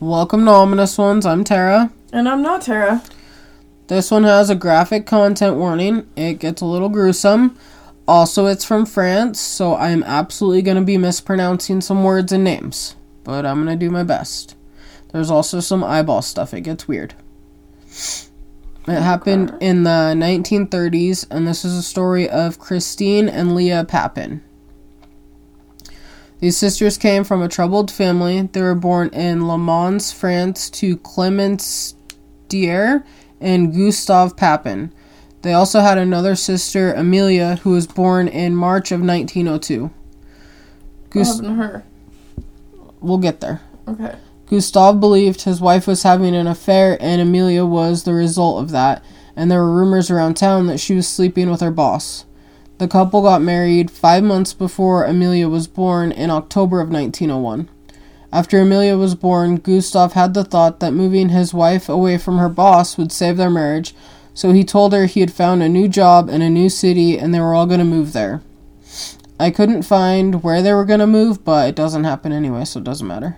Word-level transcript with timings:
Welcome 0.00 0.46
to 0.46 0.50
Ominous 0.50 0.96
Ones. 0.96 1.26
I'm 1.26 1.44
Tara. 1.44 1.92
And 2.10 2.26
I'm 2.26 2.40
not 2.40 2.62
Tara. 2.62 3.02
This 3.88 4.10
one 4.10 4.24
has 4.24 4.48
a 4.48 4.54
graphic 4.54 5.04
content 5.04 5.56
warning. 5.56 6.08
It 6.16 6.38
gets 6.38 6.62
a 6.62 6.64
little 6.64 6.88
gruesome. 6.88 7.54
Also, 8.08 8.46
it's 8.46 8.64
from 8.64 8.86
France, 8.86 9.38
so 9.38 9.76
I'm 9.76 10.02
absolutely 10.04 10.62
going 10.62 10.78
to 10.78 10.82
be 10.82 10.96
mispronouncing 10.96 11.82
some 11.82 12.02
words 12.02 12.32
and 12.32 12.42
names, 12.42 12.96
but 13.24 13.44
I'm 13.44 13.62
going 13.62 13.78
to 13.78 13.84
do 13.84 13.90
my 13.90 14.02
best. 14.02 14.56
There's 15.12 15.30
also 15.30 15.60
some 15.60 15.84
eyeball 15.84 16.22
stuff. 16.22 16.54
It 16.54 16.62
gets 16.62 16.88
weird. 16.88 17.14
It 17.86 19.02
happened 19.02 19.54
in 19.60 19.82
the 19.82 20.14
1930s, 20.16 21.26
and 21.30 21.46
this 21.46 21.62
is 21.62 21.76
a 21.76 21.82
story 21.82 22.26
of 22.26 22.58
Christine 22.58 23.28
and 23.28 23.54
Leah 23.54 23.84
Papin. 23.84 24.42
These 26.40 26.56
sisters 26.56 26.96
came 26.96 27.22
from 27.24 27.42
a 27.42 27.48
troubled 27.48 27.90
family. 27.90 28.42
They 28.42 28.62
were 28.62 28.74
born 28.74 29.08
in 29.08 29.46
Le 29.46 29.58
Mans, 29.58 30.10
France, 30.10 30.70
to 30.70 30.96
Clemence 30.96 31.94
Dier 32.48 33.04
and 33.40 33.72
Gustave 33.74 34.34
Papin. 34.34 34.92
They 35.42 35.52
also 35.52 35.80
had 35.80 35.98
another 35.98 36.34
sister, 36.34 36.92
Amelia, 36.92 37.56
who 37.56 37.70
was 37.70 37.86
born 37.86 38.28
in 38.28 38.54
March 38.54 38.90
of 38.90 39.00
1902. 39.00 39.82
What 39.82 39.92
Gust- 41.10 41.44
her? 41.44 41.84
we'll 43.00 43.18
get 43.18 43.40
there. 43.40 43.60
Okay. 43.88 44.14
Gustave 44.46 44.98
believed 44.98 45.42
his 45.42 45.60
wife 45.60 45.86
was 45.86 46.02
having 46.02 46.34
an 46.34 46.46
affair, 46.46 46.98
and 47.00 47.20
Amelia 47.20 47.64
was 47.64 48.02
the 48.02 48.12
result 48.12 48.62
of 48.62 48.70
that, 48.70 49.02
and 49.36 49.50
there 49.50 49.60
were 49.60 49.76
rumors 49.76 50.10
around 50.10 50.34
town 50.34 50.66
that 50.66 50.80
she 50.80 50.94
was 50.94 51.06
sleeping 51.06 51.50
with 51.50 51.60
her 51.60 51.70
boss. 51.70 52.24
The 52.80 52.88
couple 52.88 53.20
got 53.20 53.42
married 53.42 53.90
five 53.90 54.24
months 54.24 54.54
before 54.54 55.04
Amelia 55.04 55.50
was 55.50 55.66
born 55.66 56.12
in 56.12 56.30
October 56.30 56.80
of 56.80 56.88
1901. 56.88 57.68
After 58.32 58.58
Amelia 58.58 58.96
was 58.96 59.14
born, 59.14 59.56
Gustave 59.56 60.14
had 60.14 60.32
the 60.32 60.44
thought 60.44 60.80
that 60.80 60.94
moving 60.94 61.28
his 61.28 61.52
wife 61.52 61.90
away 61.90 62.16
from 62.16 62.38
her 62.38 62.48
boss 62.48 62.96
would 62.96 63.12
save 63.12 63.36
their 63.36 63.50
marriage, 63.50 63.94
so 64.32 64.52
he 64.52 64.64
told 64.64 64.94
her 64.94 65.04
he 65.04 65.20
had 65.20 65.30
found 65.30 65.62
a 65.62 65.68
new 65.68 65.88
job 65.88 66.30
in 66.30 66.40
a 66.40 66.48
new 66.48 66.70
city 66.70 67.18
and 67.18 67.34
they 67.34 67.40
were 67.40 67.52
all 67.52 67.66
going 67.66 67.80
to 67.80 67.84
move 67.84 68.14
there. 68.14 68.40
I 69.38 69.50
couldn't 69.50 69.82
find 69.82 70.42
where 70.42 70.62
they 70.62 70.72
were 70.72 70.86
going 70.86 71.00
to 71.00 71.06
move, 71.06 71.44
but 71.44 71.68
it 71.68 71.74
doesn't 71.74 72.04
happen 72.04 72.32
anyway, 72.32 72.64
so 72.64 72.78
it 72.80 72.84
doesn't 72.84 73.06
matter. 73.06 73.36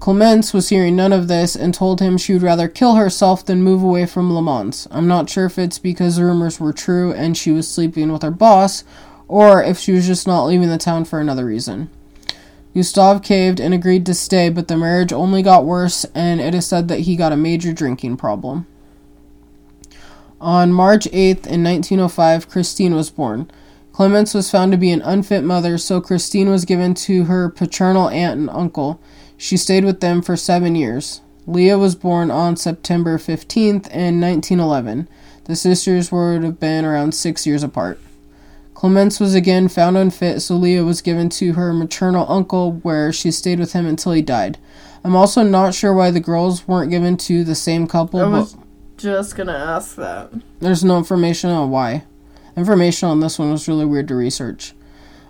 Clemence 0.00 0.52
was 0.52 0.68
hearing 0.68 0.94
none 0.94 1.12
of 1.12 1.26
this 1.26 1.56
and 1.56 1.74
told 1.74 2.00
him 2.00 2.16
she 2.16 2.32
would 2.32 2.42
rather 2.42 2.68
kill 2.68 2.94
herself 2.94 3.44
than 3.44 3.62
move 3.62 3.82
away 3.82 4.06
from 4.06 4.32
Le 4.32 4.40
Mans. 4.40 4.86
I'm 4.90 5.08
not 5.08 5.28
sure 5.28 5.46
if 5.46 5.58
it's 5.58 5.78
because 5.78 6.16
the 6.16 6.24
rumors 6.24 6.60
were 6.60 6.72
true 6.72 7.12
and 7.12 7.36
she 7.36 7.50
was 7.50 7.68
sleeping 7.68 8.12
with 8.12 8.22
her 8.22 8.30
boss, 8.30 8.84
or 9.26 9.62
if 9.62 9.78
she 9.78 9.92
was 9.92 10.06
just 10.06 10.26
not 10.26 10.44
leaving 10.44 10.68
the 10.68 10.78
town 10.78 11.04
for 11.04 11.20
another 11.20 11.44
reason. 11.44 11.90
Gustave 12.74 13.20
caved 13.20 13.58
and 13.58 13.74
agreed 13.74 14.06
to 14.06 14.14
stay, 14.14 14.48
but 14.50 14.68
the 14.68 14.76
marriage 14.76 15.12
only 15.12 15.42
got 15.42 15.64
worse, 15.64 16.04
and 16.14 16.40
it 16.40 16.54
is 16.54 16.66
said 16.66 16.86
that 16.88 17.00
he 17.00 17.16
got 17.16 17.32
a 17.32 17.36
major 17.36 17.72
drinking 17.72 18.16
problem. 18.16 18.66
On 20.40 20.72
March 20.72 21.06
8th 21.06 21.46
in 21.46 21.64
1905, 21.64 22.48
Christine 22.48 22.94
was 22.94 23.10
born. 23.10 23.50
Clemence 23.98 24.32
was 24.32 24.48
found 24.48 24.70
to 24.70 24.78
be 24.78 24.92
an 24.92 25.02
unfit 25.02 25.42
mother, 25.42 25.76
so 25.76 26.00
Christine 26.00 26.48
was 26.50 26.64
given 26.64 26.94
to 26.94 27.24
her 27.24 27.48
paternal 27.48 28.08
aunt 28.10 28.38
and 28.38 28.48
uncle. 28.48 29.00
She 29.36 29.56
stayed 29.56 29.84
with 29.84 29.98
them 29.98 30.22
for 30.22 30.36
seven 30.36 30.76
years. 30.76 31.20
Leah 31.48 31.78
was 31.78 31.96
born 31.96 32.30
on 32.30 32.54
September 32.54 33.18
15th 33.18 33.90
in 33.90 34.20
1911. 34.20 35.08
The 35.46 35.56
sisters 35.56 36.12
would 36.12 36.44
have 36.44 36.60
been 36.60 36.84
around 36.84 37.12
six 37.12 37.44
years 37.44 37.64
apart. 37.64 37.98
Clemence 38.72 39.18
was 39.18 39.34
again 39.34 39.66
found 39.66 39.96
unfit, 39.96 40.42
so 40.42 40.54
Leah 40.54 40.84
was 40.84 41.02
given 41.02 41.28
to 41.30 41.54
her 41.54 41.72
maternal 41.72 42.24
uncle, 42.30 42.74
where 42.84 43.12
she 43.12 43.32
stayed 43.32 43.58
with 43.58 43.72
him 43.72 43.84
until 43.84 44.12
he 44.12 44.22
died. 44.22 44.58
I'm 45.02 45.16
also 45.16 45.42
not 45.42 45.74
sure 45.74 45.92
why 45.92 46.12
the 46.12 46.20
girls 46.20 46.68
weren't 46.68 46.92
given 46.92 47.16
to 47.16 47.42
the 47.42 47.56
same 47.56 47.88
couple, 47.88 48.20
I 48.20 48.30
but 48.30 48.30
was 48.30 48.56
just 48.96 49.34
gonna 49.34 49.58
ask 49.58 49.96
that. 49.96 50.30
there's 50.60 50.84
no 50.84 50.98
information 50.98 51.50
on 51.50 51.72
why. 51.72 52.04
Information 52.58 53.08
on 53.08 53.20
this 53.20 53.38
one 53.38 53.52
was 53.52 53.68
really 53.68 53.84
weird 53.84 54.08
to 54.08 54.16
research. 54.16 54.74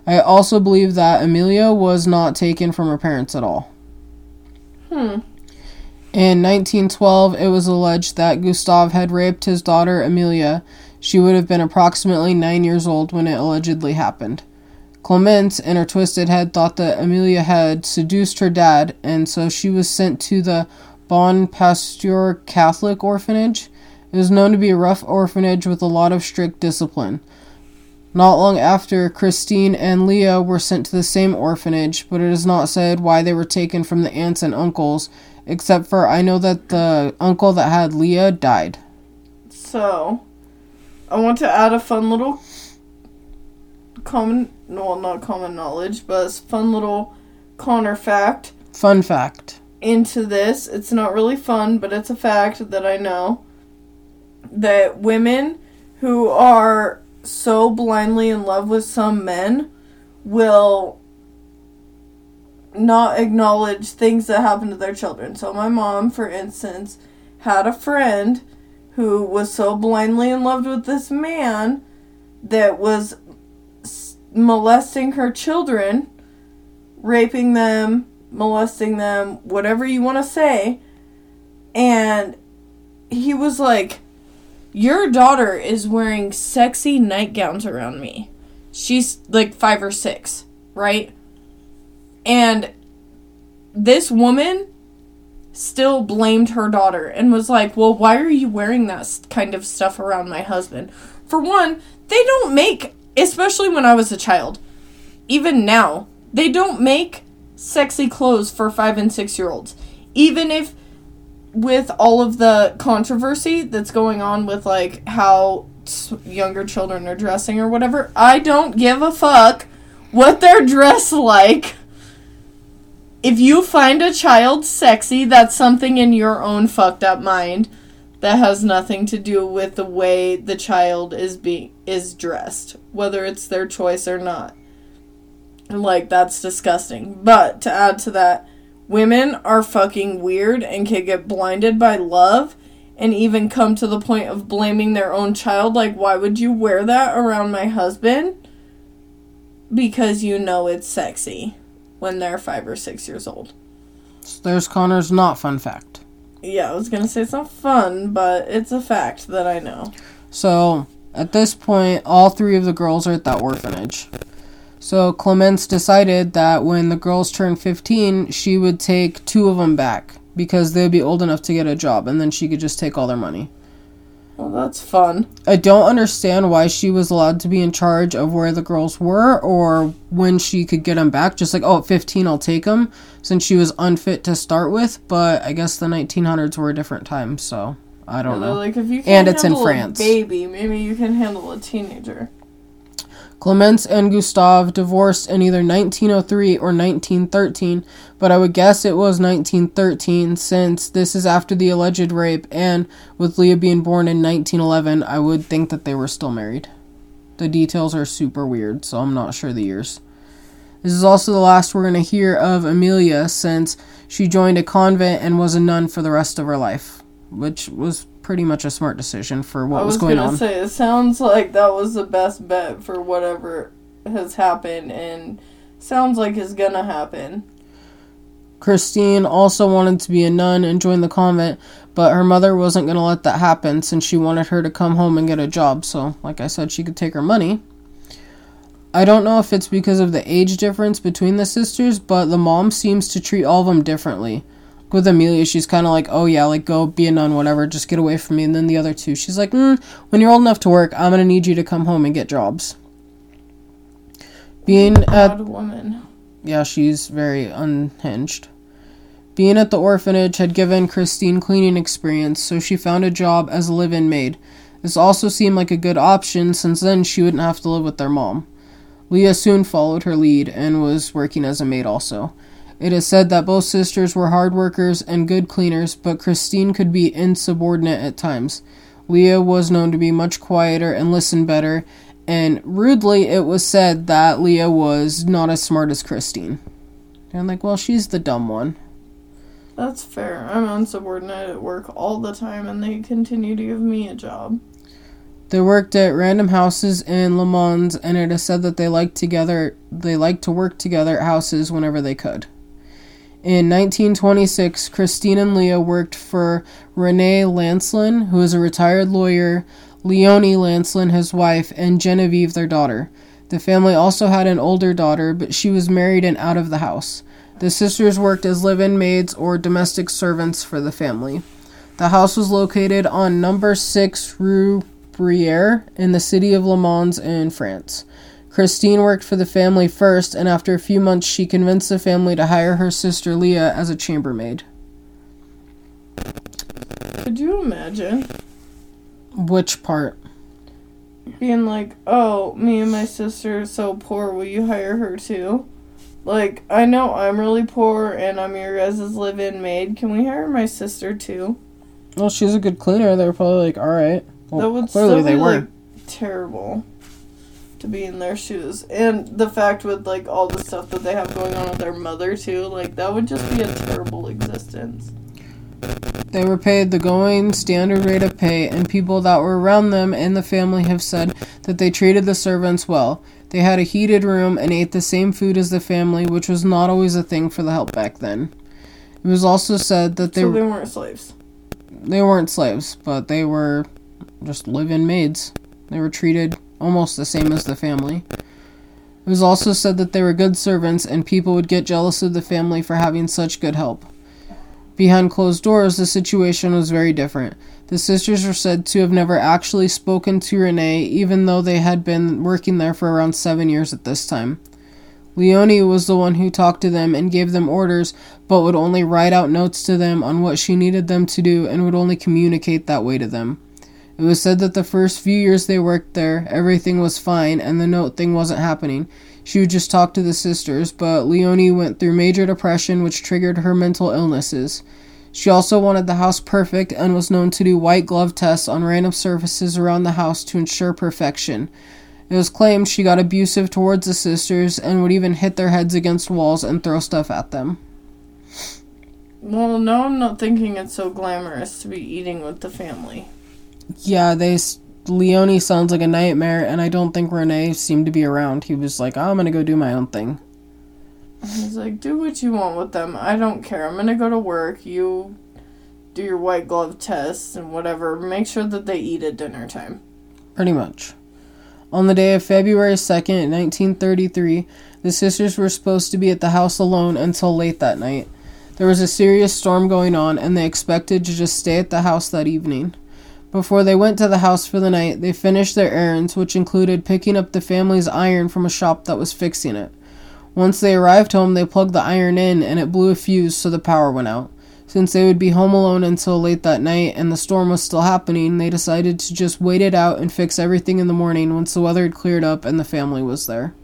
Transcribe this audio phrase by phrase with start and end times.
[0.07, 3.71] I also believe that Amelia was not taken from her parents at all.
[4.89, 5.19] Hmm.
[6.11, 10.63] In 1912, it was alleged that Gustave had raped his daughter Amelia.
[10.99, 14.41] She would have been approximately nine years old when it allegedly happened.
[15.03, 19.69] Clemence, in her twisted head, thought that Amelia had seduced her dad, and so she
[19.69, 20.67] was sent to the
[21.07, 23.68] Bon Pasteur Catholic orphanage.
[24.11, 27.19] It was known to be a rough orphanage with a lot of strict discipline.
[28.13, 32.45] Not long after, Christine and Leah were sent to the same orphanage, but it is
[32.45, 35.11] not said why they were taken from the aunts and uncles,
[35.45, 38.79] except for I know that the uncle that had Leah died.
[39.49, 40.23] So,
[41.09, 42.41] I want to add a fun little
[44.03, 47.15] common, no, not common knowledge, but a fun little
[47.57, 49.59] Connor fact Fun fact.
[49.81, 50.67] into this.
[50.67, 53.43] It's not really fun, but it's a fact that I know
[54.51, 55.59] that women
[55.99, 59.71] who are so blindly in love with some men
[60.23, 60.99] will
[62.73, 65.35] not acknowledge things that happen to their children.
[65.35, 66.97] So, my mom, for instance,
[67.39, 68.41] had a friend
[68.91, 71.83] who was so blindly in love with this man
[72.43, 73.15] that was
[74.33, 76.09] molesting her children,
[76.97, 80.79] raping them, molesting them, whatever you want to say.
[81.73, 82.35] And
[83.09, 83.99] he was like,
[84.71, 88.29] Your daughter is wearing sexy nightgowns around me.
[88.71, 91.11] She's like five or six, right?
[92.25, 92.71] And
[93.73, 94.67] this woman
[95.53, 99.65] still blamed her daughter and was like, Well, why are you wearing that kind of
[99.65, 100.93] stuff around my husband?
[101.25, 104.59] For one, they don't make, especially when I was a child,
[105.27, 107.23] even now, they don't make
[107.55, 109.75] sexy clothes for five and six year olds.
[110.13, 110.73] Even if,
[111.53, 115.65] with all of the controversy that's going on with like how
[116.25, 119.65] younger children are dressing or whatever, I don't give a fuck
[120.11, 121.75] what they're dressed like.
[123.21, 127.67] If you find a child sexy, that's something in your own fucked up mind
[128.21, 133.25] that has nothing to do with the way the child is being is dressed, whether
[133.25, 134.55] it's their choice or not.
[135.69, 137.19] Like that's disgusting.
[137.23, 138.47] But to add to that,
[138.89, 142.57] women are fucking weird and can get blinded by love
[142.97, 146.51] and even come to the point of blaming their own child like why would you
[146.51, 148.49] wear that around my husband?
[149.73, 151.55] Because you know it's sexy
[151.99, 153.53] when they're 5 or 6 years old.
[154.21, 156.01] So there's Connor's not fun fact.
[156.41, 159.59] Yeah, I was going to say it's not fun, but it's a fact that I
[159.59, 159.93] know.
[160.31, 164.09] So at this point, all three of the girls are at that orphanage.
[164.79, 169.75] So Clemence decided that when the girls turned 15, she would take two of them
[169.75, 172.79] back because they'd be old enough to get a job and then she could just
[172.79, 173.49] take all their money.
[174.37, 175.27] Well, that's fun.
[175.45, 178.97] I don't understand why she was allowed to be in charge of where the girls
[178.97, 181.35] were or when she could get them back.
[181.35, 182.89] Just like, oh, at 15, I'll take them,
[183.21, 185.05] since she was unfit to start with.
[185.09, 187.75] But I guess the 1900s were a different time, so
[188.07, 188.53] I don't Yeah, know.
[188.53, 189.99] Like if you And can't it's in France.
[189.99, 192.29] a baby, maybe you can handle a teenager.
[193.39, 197.85] Clemence and Gustave divorced in either 1903 or 1913,
[198.17, 202.85] but I would guess it was 1913 since this is after the alleged rape, and
[203.17, 206.67] with Leah being born in 1911, I would think that they were still married.
[207.37, 210.01] The details are super weird, so I'm not sure the years.
[210.81, 213.77] This is also the last we're going to hear of Amelia since
[214.07, 217.69] she joined a convent and was a nun for the rest of her life, which
[217.69, 220.37] was pretty much a smart decision for what I was, was going gonna on.
[220.37, 223.71] say it sounds like that was the best bet for whatever
[224.05, 225.41] has happened and
[225.79, 227.41] sounds like is gonna happen.
[228.59, 231.59] Christine also wanted to be a nun and join the convent,
[231.95, 235.17] but her mother wasn't to let that happen since she wanted her to come home
[235.17, 235.83] and get a job.
[235.83, 237.63] So, like I said, she could take her money.
[238.93, 242.37] I don't know if it's because of the age difference between the sisters, but the
[242.37, 244.43] mom seems to treat all of them differently.
[244.91, 247.87] With Amelia, she's kind of like, oh yeah, like go be a nun, whatever, just
[247.87, 248.43] get away from me.
[248.43, 251.11] And then the other two, she's like, mm, when you're old enough to work, I'm
[251.11, 252.75] to need you to come home and get jobs.
[254.65, 256.07] Being at Odd woman.
[256.43, 258.47] yeah, she's very unhinged.
[259.35, 263.69] Being at the orphanage had given Christine cleaning experience, so she found a job as
[263.69, 264.37] a live in maid.
[264.81, 267.97] This also seemed like a good option since then she wouldn't have to live with
[267.97, 268.47] their mom.
[269.09, 272.33] Leah soon followed her lead and was working as a maid also.
[272.79, 276.93] It is said that both sisters were hard workers and good cleaners, but Christine could
[276.93, 278.61] be insubordinate at times.
[279.09, 281.83] Leah was known to be much quieter and listen better,
[282.25, 286.59] and rudely it was said that Leah was not as smart as Christine.
[287.31, 288.77] And I'm like, well, she's the dumb one.
[289.75, 290.47] That's fair.
[290.51, 294.59] I'm unsubordinate at work all the time and they continue to give me a job.
[295.49, 299.15] They worked at random houses in Le Mans, and it is said that they liked
[299.15, 299.75] together.
[299.91, 302.45] They liked to work together at houses whenever they could.
[303.41, 306.65] In 1926, Christine and Leah worked for
[306.97, 309.65] René Lancelin, who is a retired lawyer,
[310.03, 313.09] Leonie Lancelin, his wife, and Genevieve, their daughter.
[313.47, 316.79] The family also had an older daughter, but she was married and out of the
[316.79, 317.23] house.
[317.59, 321.41] The sisters worked as live in maids or domestic servants for the family.
[321.95, 324.81] The house was located on number 6 Rue
[325.13, 328.03] Bruyère in the city of Le Mans in France.
[328.49, 332.35] Christine worked for the family first, and after a few months, she convinced the family
[332.35, 334.63] to hire her sister Leah as a chambermaid.
[337.23, 338.27] Could you imagine
[339.35, 340.17] Which part?
[341.39, 345.67] being like, oh, me and my sister are so poor, will you hire her too?
[346.25, 349.95] Like, I know I'm really poor and I'm your guys' live in maid.
[349.95, 351.57] Can we hire my sister too?
[352.17, 353.15] Well, she's a good cleaner.
[353.15, 354.25] They were probably like, all right.
[354.49, 355.59] Well, that would clearly they be were.
[355.59, 355.67] like
[356.07, 356.83] terrible
[357.79, 358.83] to be in their shoes.
[358.83, 361.93] And the fact with like all the stuff that they have going on with their
[361.93, 365.11] mother too, like that would just be a terrible existence.
[366.31, 370.13] They were paid the going standard rate of pay, and people that were around them
[370.13, 373.23] and the family have said that they treated the servants well.
[373.49, 376.63] They had a heated room and ate the same food as the family, which was
[376.63, 378.53] not always a thing for the help back then.
[379.23, 381.33] It was also said that they so they weren't slaves.
[381.91, 383.85] they weren't slaves, but they were
[384.43, 385.51] just live-in maids.
[385.87, 388.23] They were treated almost the same as the family.
[388.31, 392.33] It was also said that they were good servants and people would get jealous of
[392.33, 394.05] the family for having such good help.
[394.95, 397.55] Behind closed doors, the situation was very different.
[397.87, 402.03] The sisters were said to have never actually spoken to René, even though they had
[402.03, 404.59] been working there for around seven years at this time.
[405.35, 408.13] Leonie was the one who talked to them and gave them orders,
[408.49, 411.65] but would only write out notes to them on what she needed them to do
[411.65, 413.57] and would only communicate that way to them.
[414.19, 417.79] It was said that the first few years they worked there, everything was fine and
[417.79, 419.07] the note thing wasn't happening.
[419.45, 423.59] She would just talk to the sisters, but Leonie went through major depression, which triggered
[423.59, 424.83] her mental illnesses.
[425.31, 428.83] She also wanted the house perfect and was known to do white glove tests on
[428.83, 431.69] random surfaces around the house to ensure perfection.
[432.29, 435.95] It was claimed she got abusive towards the sisters and would even hit their heads
[435.95, 437.77] against walls and throw stuff at them.
[439.41, 443.29] Well, no, I'm not thinking it's so glamorous to be eating with the family.
[443.97, 444.57] Yeah, they
[445.07, 448.65] Leonie sounds like a nightmare, and I don't think René seemed to be around.
[448.65, 450.39] He was like, "I'm gonna go do my own thing."
[451.41, 453.17] He's like, do what you want with them.
[453.19, 453.87] I don't care.
[453.87, 454.85] I'm gonna go to work.
[454.85, 455.37] You
[456.13, 458.17] do your white glove tests and whatever.
[458.17, 460.01] Make sure that they eat at dinner time.
[460.53, 461.13] Pretty much.
[461.93, 464.67] On the day of February 2nd, 1933,
[465.01, 468.27] the sisters were supposed to be at the house alone until late that night.
[468.75, 472.01] There was a serious storm going on, and they expected to just stay at the
[472.01, 472.95] house that evening.
[473.51, 477.03] Before they went to the house for the night, they finished their errands, which included
[477.03, 479.91] picking up the family's iron from a shop that was fixing it.
[480.53, 483.69] Once they arrived home, they plugged the iron in, and it blew a fuse, so
[483.69, 484.51] the power went out.
[484.85, 488.01] Since they would be home alone until late that night and the storm was still
[488.01, 491.75] happening, they decided to just wait it out and fix everything in the morning once
[491.75, 493.75] the weather had cleared up and the family was there.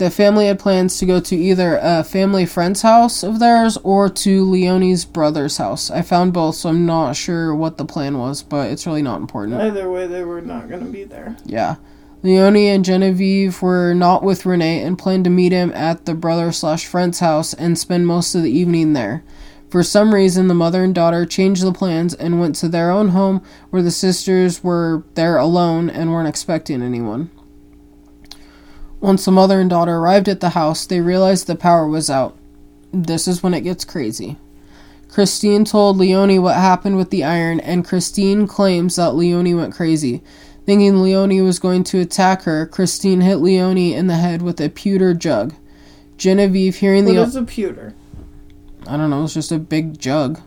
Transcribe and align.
The 0.00 0.10
family 0.10 0.46
had 0.46 0.58
plans 0.58 0.96
to 0.96 1.04
go 1.04 1.20
to 1.20 1.36
either 1.36 1.78
a 1.82 2.02
family 2.02 2.46
friend's 2.46 2.80
house 2.80 3.22
of 3.22 3.38
theirs 3.38 3.76
or 3.84 4.08
to 4.08 4.44
Leonie's 4.46 5.04
brother's 5.04 5.58
house. 5.58 5.90
I 5.90 6.00
found 6.00 6.32
both, 6.32 6.54
so 6.54 6.70
I'm 6.70 6.86
not 6.86 7.16
sure 7.16 7.54
what 7.54 7.76
the 7.76 7.84
plan 7.84 8.16
was, 8.16 8.42
but 8.42 8.70
it's 8.70 8.86
really 8.86 9.02
not 9.02 9.20
important. 9.20 9.60
Either 9.60 9.90
way, 9.90 10.06
they 10.06 10.24
were 10.24 10.40
not 10.40 10.70
going 10.70 10.86
to 10.86 10.90
be 10.90 11.04
there. 11.04 11.36
Yeah. 11.44 11.76
Leonie 12.22 12.68
and 12.68 12.82
Genevieve 12.82 13.60
were 13.60 13.92
not 13.92 14.22
with 14.22 14.44
René 14.44 14.82
and 14.82 14.98
planned 14.98 15.24
to 15.24 15.30
meet 15.30 15.52
him 15.52 15.70
at 15.74 16.06
the 16.06 16.14
brother 16.14 16.50
slash 16.50 16.86
friend's 16.86 17.18
house 17.18 17.52
and 17.52 17.78
spend 17.78 18.06
most 18.06 18.34
of 18.34 18.42
the 18.42 18.50
evening 18.50 18.94
there. 18.94 19.22
For 19.68 19.82
some 19.82 20.14
reason, 20.14 20.48
the 20.48 20.54
mother 20.54 20.82
and 20.82 20.94
daughter 20.94 21.26
changed 21.26 21.62
the 21.62 21.74
plans 21.74 22.14
and 22.14 22.40
went 22.40 22.54
to 22.56 22.68
their 22.68 22.90
own 22.90 23.10
home 23.10 23.42
where 23.68 23.82
the 23.82 23.90
sisters 23.90 24.64
were 24.64 25.04
there 25.12 25.36
alone 25.36 25.90
and 25.90 26.10
weren't 26.10 26.26
expecting 26.26 26.80
anyone. 26.80 27.30
Once 29.00 29.24
the 29.24 29.30
mother 29.30 29.60
and 29.60 29.70
daughter 29.70 29.96
arrived 29.96 30.28
at 30.28 30.40
the 30.40 30.50
house, 30.50 30.84
they 30.84 31.00
realized 31.00 31.46
the 31.46 31.56
power 31.56 31.86
was 31.86 32.10
out. 32.10 32.36
This 32.92 33.26
is 33.26 33.42
when 33.42 33.54
it 33.54 33.62
gets 33.62 33.84
crazy. 33.84 34.36
Christine 35.08 35.64
told 35.64 35.96
Leonie 35.96 36.38
what 36.38 36.54
happened 36.56 36.96
with 36.96 37.10
the 37.10 37.24
iron, 37.24 37.60
and 37.60 37.84
Christine 37.84 38.46
claims 38.46 38.96
that 38.96 39.14
Leonie 39.14 39.54
went 39.54 39.74
crazy. 39.74 40.22
Thinking 40.66 41.02
Leonie 41.02 41.40
was 41.40 41.58
going 41.58 41.82
to 41.84 42.00
attack 42.00 42.42
her, 42.42 42.66
Christine 42.66 43.22
hit 43.22 43.36
Leonie 43.36 43.94
in 43.94 44.06
the 44.06 44.16
head 44.16 44.42
with 44.42 44.60
a 44.60 44.68
pewter 44.68 45.14
jug. 45.14 45.54
Genevieve, 46.16 46.76
hearing 46.76 47.06
What 47.06 47.14
the 47.14 47.22
is 47.22 47.36
a 47.36 47.42
pewter? 47.42 47.94
I 48.86 48.96
don't 48.96 49.10
know, 49.10 49.24
it's 49.24 49.34
just 49.34 49.50
a 49.50 49.58
big 49.58 49.98
jug. 49.98 50.40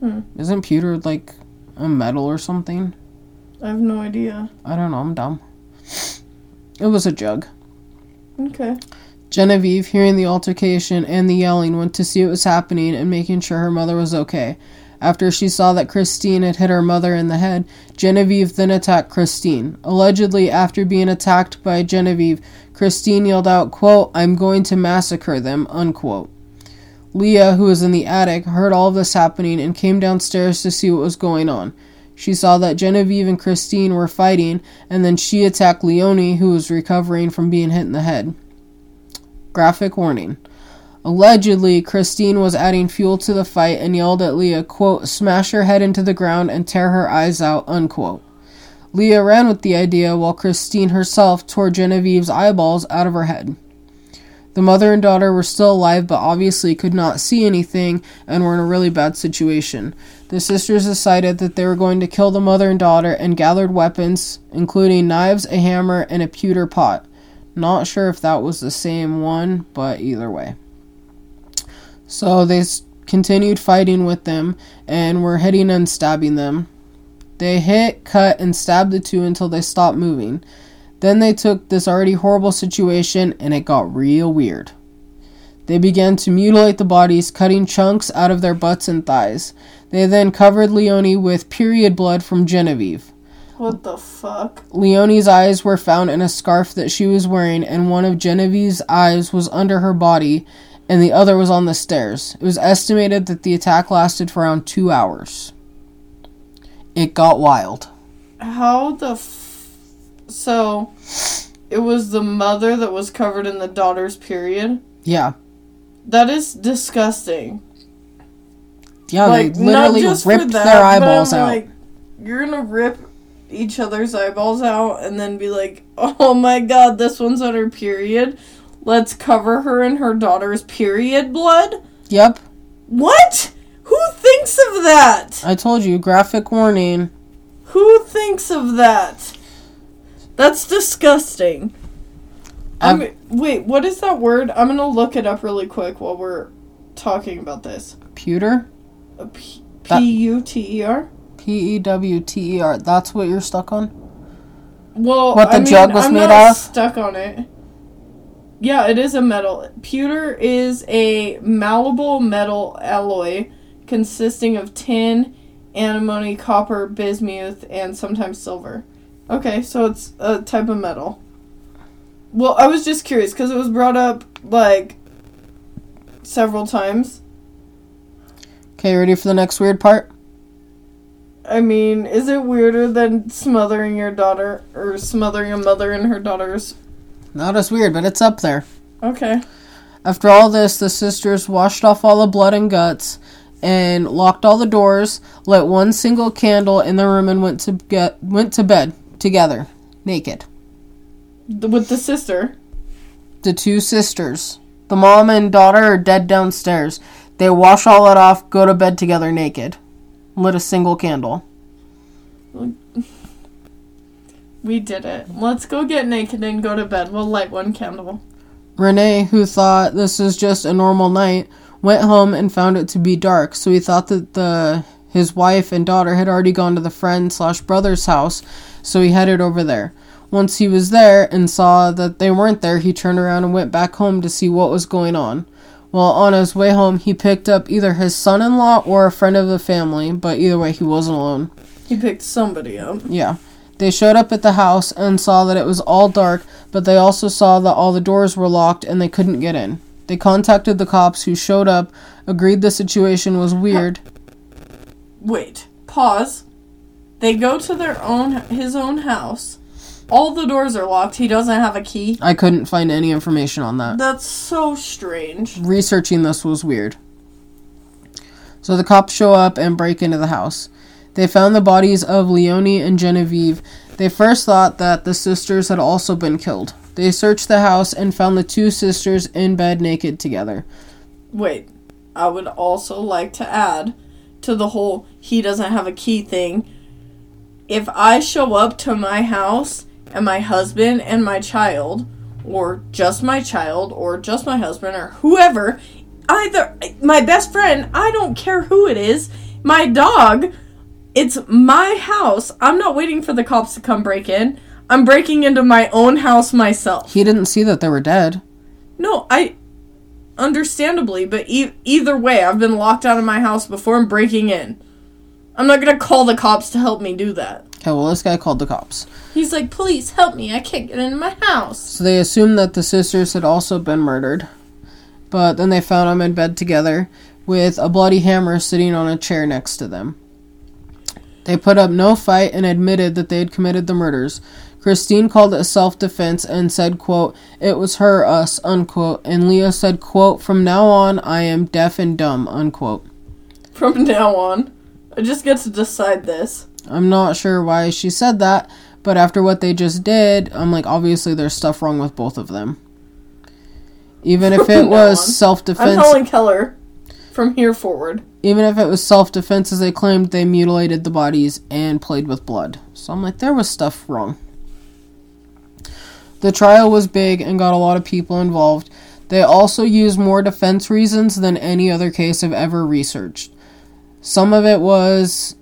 Hmm. 0.00 0.20
Isn't 0.36 0.62
pewter 0.62 0.98
like 0.98 1.32
a 1.76 1.88
metal 1.88 2.24
or 2.24 2.38
something? 2.38 2.94
I 3.62 3.68
have 3.68 3.80
no 3.80 4.00
idea. 4.00 4.50
I 4.64 4.76
don't 4.76 4.92
know, 4.92 4.98
I'm 4.98 5.14
dumb. 5.14 5.40
It 6.78 6.86
was 6.86 7.06
a 7.06 7.12
jug. 7.12 7.46
Okay. 8.40 8.76
Genevieve, 9.30 9.88
hearing 9.88 10.16
the 10.16 10.26
altercation 10.26 11.04
and 11.04 11.28
the 11.28 11.34
yelling, 11.34 11.76
went 11.76 11.94
to 11.94 12.04
see 12.04 12.22
what 12.24 12.30
was 12.30 12.44
happening 12.44 12.94
and 12.94 13.10
making 13.10 13.40
sure 13.40 13.58
her 13.58 13.70
mother 13.70 13.96
was 13.96 14.14
okay. 14.14 14.56
After 15.00 15.30
she 15.30 15.48
saw 15.48 15.72
that 15.74 15.88
Christine 15.88 16.42
had 16.42 16.56
hit 16.56 16.70
her 16.70 16.82
mother 16.82 17.14
in 17.14 17.28
the 17.28 17.38
head, 17.38 17.66
Genevieve 17.96 18.56
then 18.56 18.70
attacked 18.70 19.10
Christine. 19.10 19.78
Allegedly, 19.84 20.50
after 20.50 20.84
being 20.84 21.08
attacked 21.08 21.62
by 21.62 21.82
Genevieve, 21.82 22.40
Christine 22.72 23.26
yelled 23.26 23.46
out, 23.46 23.70
quote, 23.70 24.10
I'm 24.14 24.34
going 24.34 24.62
to 24.64 24.76
massacre 24.76 25.38
them, 25.40 25.66
unquote. 25.68 26.30
Leah, 27.14 27.54
who 27.54 27.64
was 27.64 27.82
in 27.82 27.92
the 27.92 28.06
attic, 28.06 28.44
heard 28.44 28.72
all 28.72 28.88
of 28.88 28.94
this 28.94 29.12
happening 29.12 29.60
and 29.60 29.74
came 29.74 30.00
downstairs 30.00 30.62
to 30.62 30.70
see 30.70 30.90
what 30.90 31.00
was 31.00 31.16
going 31.16 31.48
on. 31.48 31.72
She 32.18 32.34
saw 32.34 32.58
that 32.58 32.74
Genevieve 32.74 33.28
and 33.28 33.38
Christine 33.38 33.94
were 33.94 34.08
fighting, 34.08 34.60
and 34.90 35.04
then 35.04 35.16
she 35.16 35.44
attacked 35.44 35.84
Leonie, 35.84 36.34
who 36.34 36.50
was 36.50 36.68
recovering 36.68 37.30
from 37.30 37.48
being 37.48 37.70
hit 37.70 37.82
in 37.82 37.92
the 37.92 38.02
head. 38.02 38.34
Graphic 39.52 39.96
warning. 39.96 40.36
Allegedly, 41.04 41.80
Christine 41.80 42.40
was 42.40 42.56
adding 42.56 42.88
fuel 42.88 43.18
to 43.18 43.32
the 43.32 43.44
fight 43.44 43.78
and 43.78 43.94
yelled 43.94 44.20
at 44.20 44.34
Leah, 44.34 44.64
quote, 44.64 45.06
smash 45.06 45.52
her 45.52 45.62
head 45.62 45.80
into 45.80 46.02
the 46.02 46.12
ground 46.12 46.50
and 46.50 46.66
tear 46.66 46.90
her 46.90 47.08
eyes 47.08 47.40
out, 47.40 47.62
unquote. 47.68 48.20
Leah 48.92 49.22
ran 49.22 49.46
with 49.46 49.62
the 49.62 49.76
idea 49.76 50.16
while 50.16 50.34
Christine 50.34 50.88
herself 50.88 51.46
tore 51.46 51.70
Genevieve's 51.70 52.28
eyeballs 52.28 52.84
out 52.90 53.06
of 53.06 53.12
her 53.12 53.26
head. 53.26 53.54
The 54.58 54.62
mother 54.62 54.92
and 54.92 55.00
daughter 55.00 55.32
were 55.32 55.44
still 55.44 55.70
alive 55.70 56.08
but 56.08 56.18
obviously 56.18 56.74
could 56.74 56.92
not 56.92 57.20
see 57.20 57.46
anything 57.46 58.02
and 58.26 58.42
were 58.42 58.54
in 58.54 58.58
a 58.58 58.66
really 58.66 58.90
bad 58.90 59.16
situation. 59.16 59.94
The 60.30 60.40
sisters 60.40 60.84
decided 60.84 61.38
that 61.38 61.54
they 61.54 61.64
were 61.64 61.76
going 61.76 62.00
to 62.00 62.08
kill 62.08 62.32
the 62.32 62.40
mother 62.40 62.68
and 62.68 62.76
daughter 62.76 63.12
and 63.12 63.36
gathered 63.36 63.72
weapons, 63.72 64.40
including 64.50 65.06
knives, 65.06 65.46
a 65.46 65.58
hammer, 65.58 66.08
and 66.10 66.24
a 66.24 66.26
pewter 66.26 66.66
pot. 66.66 67.06
Not 67.54 67.86
sure 67.86 68.08
if 68.08 68.20
that 68.22 68.42
was 68.42 68.58
the 68.58 68.72
same 68.72 69.22
one, 69.22 69.64
but 69.74 70.00
either 70.00 70.28
way. 70.28 70.56
So 72.08 72.44
they 72.44 72.64
continued 73.06 73.60
fighting 73.60 74.06
with 74.06 74.24
them 74.24 74.56
and 74.88 75.22
were 75.22 75.38
hitting 75.38 75.70
and 75.70 75.88
stabbing 75.88 76.34
them. 76.34 76.66
They 77.38 77.60
hit, 77.60 78.02
cut, 78.02 78.40
and 78.40 78.56
stabbed 78.56 78.90
the 78.90 78.98
two 78.98 79.22
until 79.22 79.48
they 79.48 79.60
stopped 79.60 79.98
moving. 79.98 80.42
Then 81.00 81.18
they 81.18 81.32
took 81.32 81.68
this 81.68 81.86
already 81.86 82.14
horrible 82.14 82.52
situation 82.52 83.34
and 83.38 83.54
it 83.54 83.64
got 83.64 83.94
real 83.94 84.32
weird. 84.32 84.72
They 85.66 85.78
began 85.78 86.16
to 86.16 86.30
mutilate 86.30 86.78
the 86.78 86.84
bodies, 86.84 87.30
cutting 87.30 87.66
chunks 87.66 88.10
out 88.14 88.30
of 88.30 88.40
their 88.40 88.54
butts 88.54 88.88
and 88.88 89.04
thighs. 89.04 89.52
They 89.90 90.06
then 90.06 90.32
covered 90.32 90.70
Leonie 90.70 91.16
with 91.16 91.50
period 91.50 91.94
blood 91.94 92.24
from 92.24 92.46
Genevieve. 92.46 93.12
What 93.58 93.82
the 93.82 93.98
fuck? 93.98 94.64
Leonie's 94.70 95.26
eyes 95.26 95.64
were 95.64 95.76
found 95.76 96.10
in 96.10 96.22
a 96.22 96.28
scarf 96.28 96.72
that 96.74 96.90
she 96.90 97.06
was 97.06 97.26
wearing, 97.26 97.64
and 97.64 97.90
one 97.90 98.04
of 98.04 98.16
Genevieve's 98.16 98.80
eyes 98.88 99.32
was 99.32 99.48
under 99.48 99.80
her 99.80 99.92
body, 99.92 100.46
and 100.88 101.02
the 101.02 101.12
other 101.12 101.36
was 101.36 101.50
on 101.50 101.64
the 101.64 101.74
stairs. 101.74 102.36
It 102.40 102.44
was 102.44 102.56
estimated 102.56 103.26
that 103.26 103.42
the 103.42 103.54
attack 103.54 103.90
lasted 103.90 104.30
for 104.30 104.44
around 104.44 104.64
two 104.64 104.92
hours. 104.92 105.52
It 106.94 107.14
got 107.14 107.40
wild. 107.40 107.88
How 108.38 108.92
the 108.92 109.10
f- 109.10 109.47
so 110.28 110.92
it 111.70 111.78
was 111.78 112.10
the 112.10 112.22
mother 112.22 112.76
that 112.76 112.92
was 112.92 113.10
covered 113.10 113.46
in 113.46 113.58
the 113.58 113.68
daughter's 113.68 114.16
period. 114.16 114.80
Yeah. 115.04 115.34
That 116.06 116.30
is 116.30 116.54
disgusting. 116.54 117.62
Yeah, 119.10 119.26
like 119.26 119.54
they 119.54 119.64
literally 119.64 120.02
not 120.02 120.08
just 120.08 120.24
for 120.24 120.30
ripped 120.30 120.52
that, 120.52 120.64
their 120.64 120.84
eyeballs 120.84 121.32
out. 121.32 121.46
Like, 121.46 121.68
you're 122.20 122.44
gonna 122.44 122.62
rip 122.62 122.98
each 123.50 123.80
other's 123.80 124.14
eyeballs 124.14 124.60
out 124.62 125.02
and 125.02 125.18
then 125.18 125.38
be 125.38 125.50
like, 125.50 125.82
"Oh 125.98 126.34
my 126.34 126.60
god, 126.60 126.98
this 126.98 127.18
one's 127.18 127.40
on 127.40 127.54
her 127.54 127.70
period. 127.70 128.38
Let's 128.82 129.14
cover 129.14 129.62
her 129.62 129.82
in 129.82 129.96
her 129.96 130.14
daughter's 130.14 130.62
period 130.62 131.32
blood." 131.32 131.82
Yep. 132.08 132.38
What? 132.86 133.52
Who 133.84 133.98
thinks 134.12 134.58
of 134.58 134.82
that? 134.82 135.42
I 135.44 135.54
told 135.54 135.84
you, 135.84 135.98
graphic 135.98 136.52
warning. 136.52 137.10
Who 137.64 138.04
thinks 138.04 138.50
of 138.50 138.76
that? 138.76 139.37
That's 140.38 140.68
disgusting. 140.68 141.74
I'm, 142.80 143.02
wait, 143.28 143.64
what 143.64 143.84
is 143.84 143.98
that 144.00 144.20
word? 144.20 144.52
I'm 144.52 144.68
gonna 144.68 144.86
look 144.86 145.16
it 145.16 145.26
up 145.26 145.42
really 145.42 145.66
quick 145.66 146.00
while 146.00 146.16
we're 146.16 146.50
talking 146.94 147.40
about 147.40 147.64
this. 147.64 147.96
Pewter? 148.14 148.70
A 149.18 149.26
P 149.26 149.64
That- 149.88 150.00
U 150.00 150.40
T 150.40 150.78
E 150.78 150.82
R. 150.84 151.08
P 151.38 151.74
E 151.74 151.78
W 151.80 152.20
T 152.20 152.56
E 152.56 152.60
R. 152.60 152.78
That's 152.78 153.12
what 153.12 153.26
you're 153.26 153.40
stuck 153.40 153.72
on? 153.72 153.90
Well, 154.94 155.34
What 155.34 155.50
the 155.50 155.56
I 155.56 155.58
mean, 155.58 155.66
jug 155.66 155.92
was 155.92 156.06
I'm 156.06 156.14
made 156.14 156.20
not 156.20 156.30
out 156.30 156.50
of? 156.52 156.56
Stuck 156.56 156.96
on 156.96 157.16
it. 157.16 157.48
Yeah, 158.60 158.86
it 158.86 158.96
is 158.96 159.16
a 159.16 159.20
metal. 159.22 159.68
Pewter 159.82 160.34
is 160.34 160.84
a 160.86 161.38
malleable 161.40 162.20
metal 162.20 162.78
alloy 162.80 163.50
consisting 163.88 164.56
of 164.56 164.72
tin, 164.72 165.34
antimony, 165.74 166.36
copper, 166.36 166.86
bismuth, 166.86 167.64
and 167.68 167.96
sometimes 167.96 168.38
silver. 168.40 168.84
Okay, 169.30 169.62
so 169.62 169.86
it's 169.86 170.12
a 170.18 170.40
type 170.42 170.68
of 170.68 170.78
metal. 170.78 171.22
Well, 172.32 172.54
I 172.58 172.66
was 172.66 172.84
just 172.84 173.04
curious 173.04 173.32
because 173.32 173.50
it 173.50 173.56
was 173.56 173.68
brought 173.68 173.96
up 173.96 174.24
like 174.42 174.96
several 176.22 176.66
times. 176.66 177.22
Okay, 178.74 178.94
ready 178.94 179.14
for 179.14 179.28
the 179.28 179.34
next 179.34 179.60
weird 179.60 179.80
part? 179.80 180.10
I 181.44 181.60
mean, 181.60 182.06
is 182.06 182.28
it 182.28 182.42
weirder 182.42 182.92
than 182.92 183.30
smothering 183.30 183.96
your 183.96 184.10
daughter 184.10 184.62
or 184.74 184.98
smothering 184.98 185.52
a 185.52 185.56
mother 185.56 185.92
and 185.92 186.06
her 186.06 186.20
daughter's? 186.20 186.74
Not 187.34 187.56
as 187.56 187.70
weird, 187.70 187.94
but 187.94 188.04
it's 188.04 188.20
up 188.20 188.40
there. 188.40 188.64
Okay. 189.02 189.42
After 190.04 190.28
all 190.28 190.50
this, 190.50 190.78
the 190.78 190.90
sisters 190.90 191.48
washed 191.48 191.84
off 191.84 192.04
all 192.04 192.20
the 192.20 192.26
blood 192.26 192.54
and 192.54 192.70
guts 192.70 193.18
and 193.62 194.08
locked 194.08 194.44
all 194.44 194.58
the 194.58 194.66
doors, 194.66 195.20
lit 195.46 195.66
one 195.66 195.92
single 195.92 196.30
candle 196.30 196.80
in 196.80 196.96
the 196.96 197.06
room, 197.06 197.28
and 197.28 197.42
went 197.42 197.60
to 197.60 197.72
get 197.72 198.22
went 198.22 198.52
to 198.54 198.62
bed 198.62 198.92
together, 199.18 199.66
naked. 200.04 200.44
With 201.48 201.88
the 201.88 201.96
sister. 201.96 202.56
The 203.42 203.52
two 203.52 203.80
sisters, 203.80 204.58
the 204.88 204.96
mom 204.96 205.30
and 205.30 205.52
daughter, 205.52 205.78
are 205.78 205.98
dead 205.98 206.26
downstairs. 206.26 207.00
They 207.38 207.50
wash 207.50 207.86
all 207.86 208.04
that 208.04 208.16
off, 208.16 208.50
go 208.50 208.66
to 208.66 208.74
bed 208.74 208.98
together, 208.98 209.30
naked, 209.30 209.76
lit 210.34 210.54
a 210.54 210.60
single 210.60 210.96
candle. 210.96 211.44
We 214.62 214.80
did 214.80 215.04
it. 215.04 215.28
Let's 215.34 215.66
go 215.66 215.84
get 215.84 216.06
naked 216.06 216.42
and 216.42 216.62
go 216.62 216.74
to 216.74 216.84
bed. 216.84 217.12
We'll 217.12 217.24
light 217.24 217.50
one 217.50 217.72
candle. 217.72 218.20
René, 218.76 219.28
who 219.28 219.46
thought 219.46 219.94
this 219.94 220.18
was 220.18 220.36
just 220.36 220.64
a 220.64 220.72
normal 220.72 221.08
night, 221.08 221.48
went 221.80 222.02
home 222.02 222.34
and 222.34 222.52
found 222.52 222.76
it 222.76 222.88
to 222.88 222.98
be 222.98 223.16
dark, 223.16 223.54
so 223.54 223.70
he 223.70 223.80
thought 223.80 224.08
that 224.08 224.34
the 224.34 224.84
his 225.10 225.34
wife 225.34 225.72
and 225.72 225.86
daughter 225.86 226.16
had 226.16 226.28
already 226.28 226.52
gone 226.52 226.74
to 226.74 226.82
the 226.82 226.90
friend 226.90 227.32
slash 227.32 227.62
brother's 227.62 228.04
house, 228.04 228.42
so 228.82 229.00
he 229.00 229.10
headed 229.10 229.40
over 229.40 229.62
there. 229.64 229.92
Once 230.30 230.58
he 230.58 230.68
was 230.68 230.90
there 230.90 231.32
and 231.32 231.48
saw 231.48 231.90
that 231.90 232.18
they 232.18 232.30
weren't 232.30 232.60
there, 232.60 232.78
he 232.78 232.92
turned 232.92 233.18
around 233.18 233.44
and 233.44 233.54
went 233.54 233.72
back 233.72 233.96
home 233.96 234.20
to 234.20 234.28
see 234.28 234.48
what 234.48 234.70
was 234.70 234.84
going 234.84 235.16
on. 235.16 235.46
Well, 235.90 236.04
on 236.04 236.34
his 236.34 236.54
way 236.54 236.70
home, 236.70 236.98
he 236.98 237.14
picked 237.14 237.48
up 237.48 237.70
either 237.70 237.94
his 237.94 238.14
son 238.14 238.42
in 238.42 238.58
law 238.58 238.82
or 238.84 239.06
a 239.06 239.12
friend 239.12 239.36
of 239.36 239.48
the 239.48 239.58
family, 239.58 240.12
but 240.12 240.38
either 240.38 240.58
way, 240.58 240.72
he 240.72 240.84
wasn't 240.84 241.16
alone. 241.16 241.50
He 241.86 241.96
picked 241.96 242.20
somebody 242.20 242.78
up. 242.78 243.00
Yeah. 243.06 243.36
They 243.78 243.90
showed 243.90 244.16
up 244.16 244.30
at 244.32 244.42
the 244.42 244.52
house 244.52 244.92
and 244.92 245.20
saw 245.20 245.44
that 245.44 245.56
it 245.56 245.64
was 245.64 245.80
all 245.80 246.08
dark, 246.10 246.44
but 246.72 246.84
they 246.84 246.96
also 246.96 247.28
saw 247.28 247.58
that 247.60 247.72
all 247.72 247.92
the 247.92 248.00
doors 248.00 248.36
were 248.36 248.48
locked 248.48 248.84
and 248.84 249.00
they 249.00 249.08
couldn't 249.08 249.40
get 249.40 249.54
in. 249.54 249.80
They 250.08 250.16
contacted 250.16 250.78
the 250.78 250.86
cops 250.86 251.24
who 251.24 251.34
showed 251.34 251.68
up, 251.68 251.92
agreed 252.26 252.60
the 252.60 252.70
situation 252.70 253.38
was 253.38 253.54
weird. 253.54 254.00
Wait, 255.20 255.68
pause. 255.86 256.44
They 257.20 257.34
go 257.34 257.58
to 257.58 257.74
their 257.74 258.00
own 258.02 258.32
his 258.48 258.76
own 258.76 258.98
house. 258.98 259.58
All 260.10 260.32
the 260.32 260.46
doors 260.46 260.74
are 260.74 260.86
locked. 260.86 261.16
He 261.16 261.28
doesn't 261.28 261.60
have 261.60 261.76
a 261.76 261.82
key. 261.82 262.18
I 262.22 262.32
couldn't 262.32 262.66
find 262.66 262.90
any 262.90 263.10
information 263.10 263.62
on 263.62 263.76
that. 263.78 263.98
That's 263.98 264.24
so 264.24 264.74
strange. 264.74 265.58
Researching 265.58 266.22
this 266.22 266.44
was 266.44 266.64
weird. 266.64 266.96
So 268.62 268.76
the 268.76 268.84
cops 268.84 269.12
show 269.12 269.34
up 269.34 269.58
and 269.58 269.76
break 269.76 270.02
into 270.02 270.18
the 270.18 270.28
house. 270.28 270.68
They 271.14 271.26
found 271.26 271.54
the 271.54 271.60
bodies 271.60 272.04
of 272.04 272.30
Leonie 272.30 272.80
and 272.80 272.98
Genevieve. 272.98 273.60
They 273.96 274.08
first 274.08 274.46
thought 274.46 274.78
that 274.78 275.04
the 275.04 275.14
sisters 275.14 275.68
had 275.68 275.78
also 275.78 276.14
been 276.14 276.38
killed. 276.38 276.74
They 276.94 277.10
searched 277.10 277.48
the 277.48 277.60
house 277.60 277.92
and 277.92 278.14
found 278.14 278.38
the 278.38 278.44
two 278.44 278.70
sisters 278.70 279.26
in 279.26 279.56
bed 279.56 279.80
naked 279.80 280.18
together. 280.20 280.64
Wait, 281.32 281.68
I 282.14 282.28
would 282.28 282.46
also 282.46 283.00
like 283.00 283.32
to 283.34 283.48
add 283.48 283.94
to 284.42 284.54
the 284.54 284.68
whole 284.68 285.06
he 285.20 285.42
doesn't 285.42 285.72
have 285.72 285.86
a 285.86 285.92
key 285.92 286.22
thing. 286.22 286.68
If 287.68 287.88
I 287.90 288.20
show 288.20 288.54
up 288.54 288.78
to 288.78 288.94
my 288.94 289.22
house 289.22 289.86
and 290.12 290.24
my 290.24 290.40
husband 290.40 291.02
and 291.02 291.22
my 291.22 291.38
child, 291.38 292.06
or 292.44 292.82
just 292.90 293.22
my 293.22 293.42
child, 293.42 293.92
or 293.92 294.18
just 294.18 294.46
my 294.46 294.56
husband, 294.56 294.96
or 294.96 295.08
whoever, 295.20 295.78
either 296.28 296.78
my 297.02 297.20
best 297.20 297.52
friend, 297.52 297.90
I 297.92 298.10
don't 298.10 298.34
care 298.34 298.62
who 298.62 298.88
it 298.88 298.96
is, 298.96 299.28
my 299.62 299.86
dog, 299.86 300.52
it's 301.14 301.38
my 301.46 301.96
house. 302.00 302.50
I'm 302.60 302.78
not 302.78 302.94
waiting 302.94 303.20
for 303.20 303.34
the 303.34 303.44
cops 303.44 303.74
to 303.74 303.80
come 303.80 304.02
break 304.02 304.28
in. 304.28 304.58
I'm 304.88 305.04
breaking 305.04 305.42
into 305.42 305.62
my 305.62 305.90
own 305.90 306.18
house 306.18 306.54
myself. 306.54 307.12
He 307.12 307.22
didn't 307.22 307.46
see 307.46 307.62
that 307.64 307.80
they 307.80 307.88
were 307.90 308.00
dead. 308.00 308.40
No, 308.96 309.26
I 309.28 309.56
understandably, 310.38 311.26
but 311.26 311.48
e- 311.48 311.72
either 311.84 312.16
way, 312.16 312.42
I've 312.42 312.58
been 312.58 312.76
locked 312.76 313.04
out 313.04 313.18
of 313.18 313.24
my 313.24 313.40
house 313.40 313.66
before 313.66 313.98
and 313.98 314.08
breaking 314.08 314.48
in. 314.48 314.80
I'm 315.58 315.66
not 315.66 315.80
gonna 315.80 315.98
call 315.98 316.24
the 316.24 316.36
cops 316.36 316.70
to 316.70 316.78
help 316.78 317.02
me 317.02 317.14
do 317.14 317.32
that. 317.34 317.66
Okay, 317.78 317.90
well, 317.90 318.06
this 318.06 318.22
guy 318.22 318.36
called 318.36 318.60
the 318.60 318.66
cops. 318.66 319.06
He's 319.34 319.52
like, 319.52 319.70
please 319.70 320.12
help 320.12 320.34
me. 320.34 320.54
I 320.54 320.60
can't 320.60 320.88
get 320.88 320.98
into 320.98 321.16
my 321.16 321.36
house. 321.40 321.78
So 321.78 322.04
they 322.04 322.18
assumed 322.18 322.58
that 322.58 322.74
the 322.74 322.82
sisters 322.82 323.34
had 323.34 323.44
also 323.44 323.78
been 323.78 324.00
murdered. 324.00 324.48
But 325.30 325.54
then 325.54 325.70
they 325.70 325.80
found 325.80 326.08
them 326.08 326.22
in 326.22 326.32
bed 326.32 326.56
together 326.56 327.10
with 327.44 327.76
a 327.78 327.88
bloody 327.88 328.20
hammer 328.20 328.58
sitting 328.58 328.94
on 328.94 329.08
a 329.08 329.16
chair 329.18 329.46
next 329.46 329.76
to 329.78 329.88
them. 329.88 330.16
They 331.44 331.56
put 331.56 331.78
up 331.78 331.90
no 331.90 332.14
fight 332.14 332.52
and 332.52 332.64
admitted 332.64 333.14
that 333.14 333.28
they 333.28 333.38
had 333.38 333.52
committed 333.52 333.86
the 333.86 333.94
murders. 333.94 334.40
Christine 334.80 335.28
called 335.28 335.54
it 335.54 335.64
self-defense 335.64 336.44
and 336.44 336.70
said, 336.70 336.98
quote, 336.98 337.34
it 337.60 337.78
was 337.78 337.96
her, 337.96 338.24
us, 338.24 338.60
unquote. 338.64 339.20
And 339.24 339.48
Leah 339.48 339.72
said, 339.72 339.98
quote, 339.98 340.40
from 340.40 340.62
now 340.62 340.86
on, 340.86 341.18
I 341.20 341.42
am 341.42 341.64
deaf 341.64 341.98
and 341.98 342.16
dumb, 342.16 342.46
unquote. 342.48 343.04
From 343.72 344.04
now 344.04 344.36
on, 344.36 344.72
I 345.18 345.20
just 345.20 345.42
get 345.44 345.58
to 345.58 345.70
decide 345.70 346.24
this. 346.24 346.68
I'm 346.88 347.08
not 347.08 347.36
sure 347.36 347.60
why 347.60 347.90
she 347.90 348.08
said 348.08 348.38
that, 348.38 348.70
but 349.02 349.16
after 349.16 349.42
what 349.42 349.60
they 349.60 349.74
just 349.74 350.04
did, 350.04 350.52
I'm 350.52 350.70
like, 350.70 350.86
obviously 350.86 351.34
there's 351.34 351.54
stuff 351.54 351.82
wrong 351.82 351.98
with 351.98 352.14
both 352.14 352.38
of 352.38 352.46
them. 352.46 352.80
Even 354.22 354.52
if 354.52 354.70
it 354.70 354.86
was 354.88 355.36
self 355.36 355.58
I'm 355.60 355.64
defense, 355.64 355.96
Helen 355.96 356.24
Keller. 356.24 356.76
From 357.32 357.56
here 357.56 357.74
forward. 357.74 358.22
even 358.44 358.64
if 358.64 358.78
it 358.78 358.86
was 358.86 359.02
self 359.02 359.32
defense 359.32 359.72
as 359.72 359.80
they 359.80 359.90
claimed, 359.90 360.30
they 360.30 360.44
mutilated 360.44 361.02
the 361.02 361.10
bodies 361.10 361.62
and 361.68 362.00
played 362.00 362.28
with 362.28 362.46
blood. 362.46 362.78
So 362.94 363.12
I'm 363.12 363.22
like, 363.22 363.38
there 363.38 363.52
was 363.54 363.68
stuff 363.68 364.08
wrong. 364.08 364.38
The 366.42 366.52
trial 366.52 366.92
was 366.92 367.08
big 367.08 367.40
and 367.40 367.58
got 367.58 367.74
a 367.74 367.76
lot 367.76 367.96
of 367.96 368.04
people 368.04 368.40
involved. 368.40 368.88
They 369.30 369.42
also 369.42 369.82
used 369.82 370.16
more 370.16 370.42
defense 370.42 370.88
reasons 370.88 371.40
than 371.40 371.56
any 371.56 371.90
other 371.90 372.12
case 372.12 372.44
I've 372.44 372.52
ever 372.52 372.86
researched. 372.86 373.52
Some 374.28 374.52
of 374.52 374.66
it 374.66 374.82
was 374.82 375.56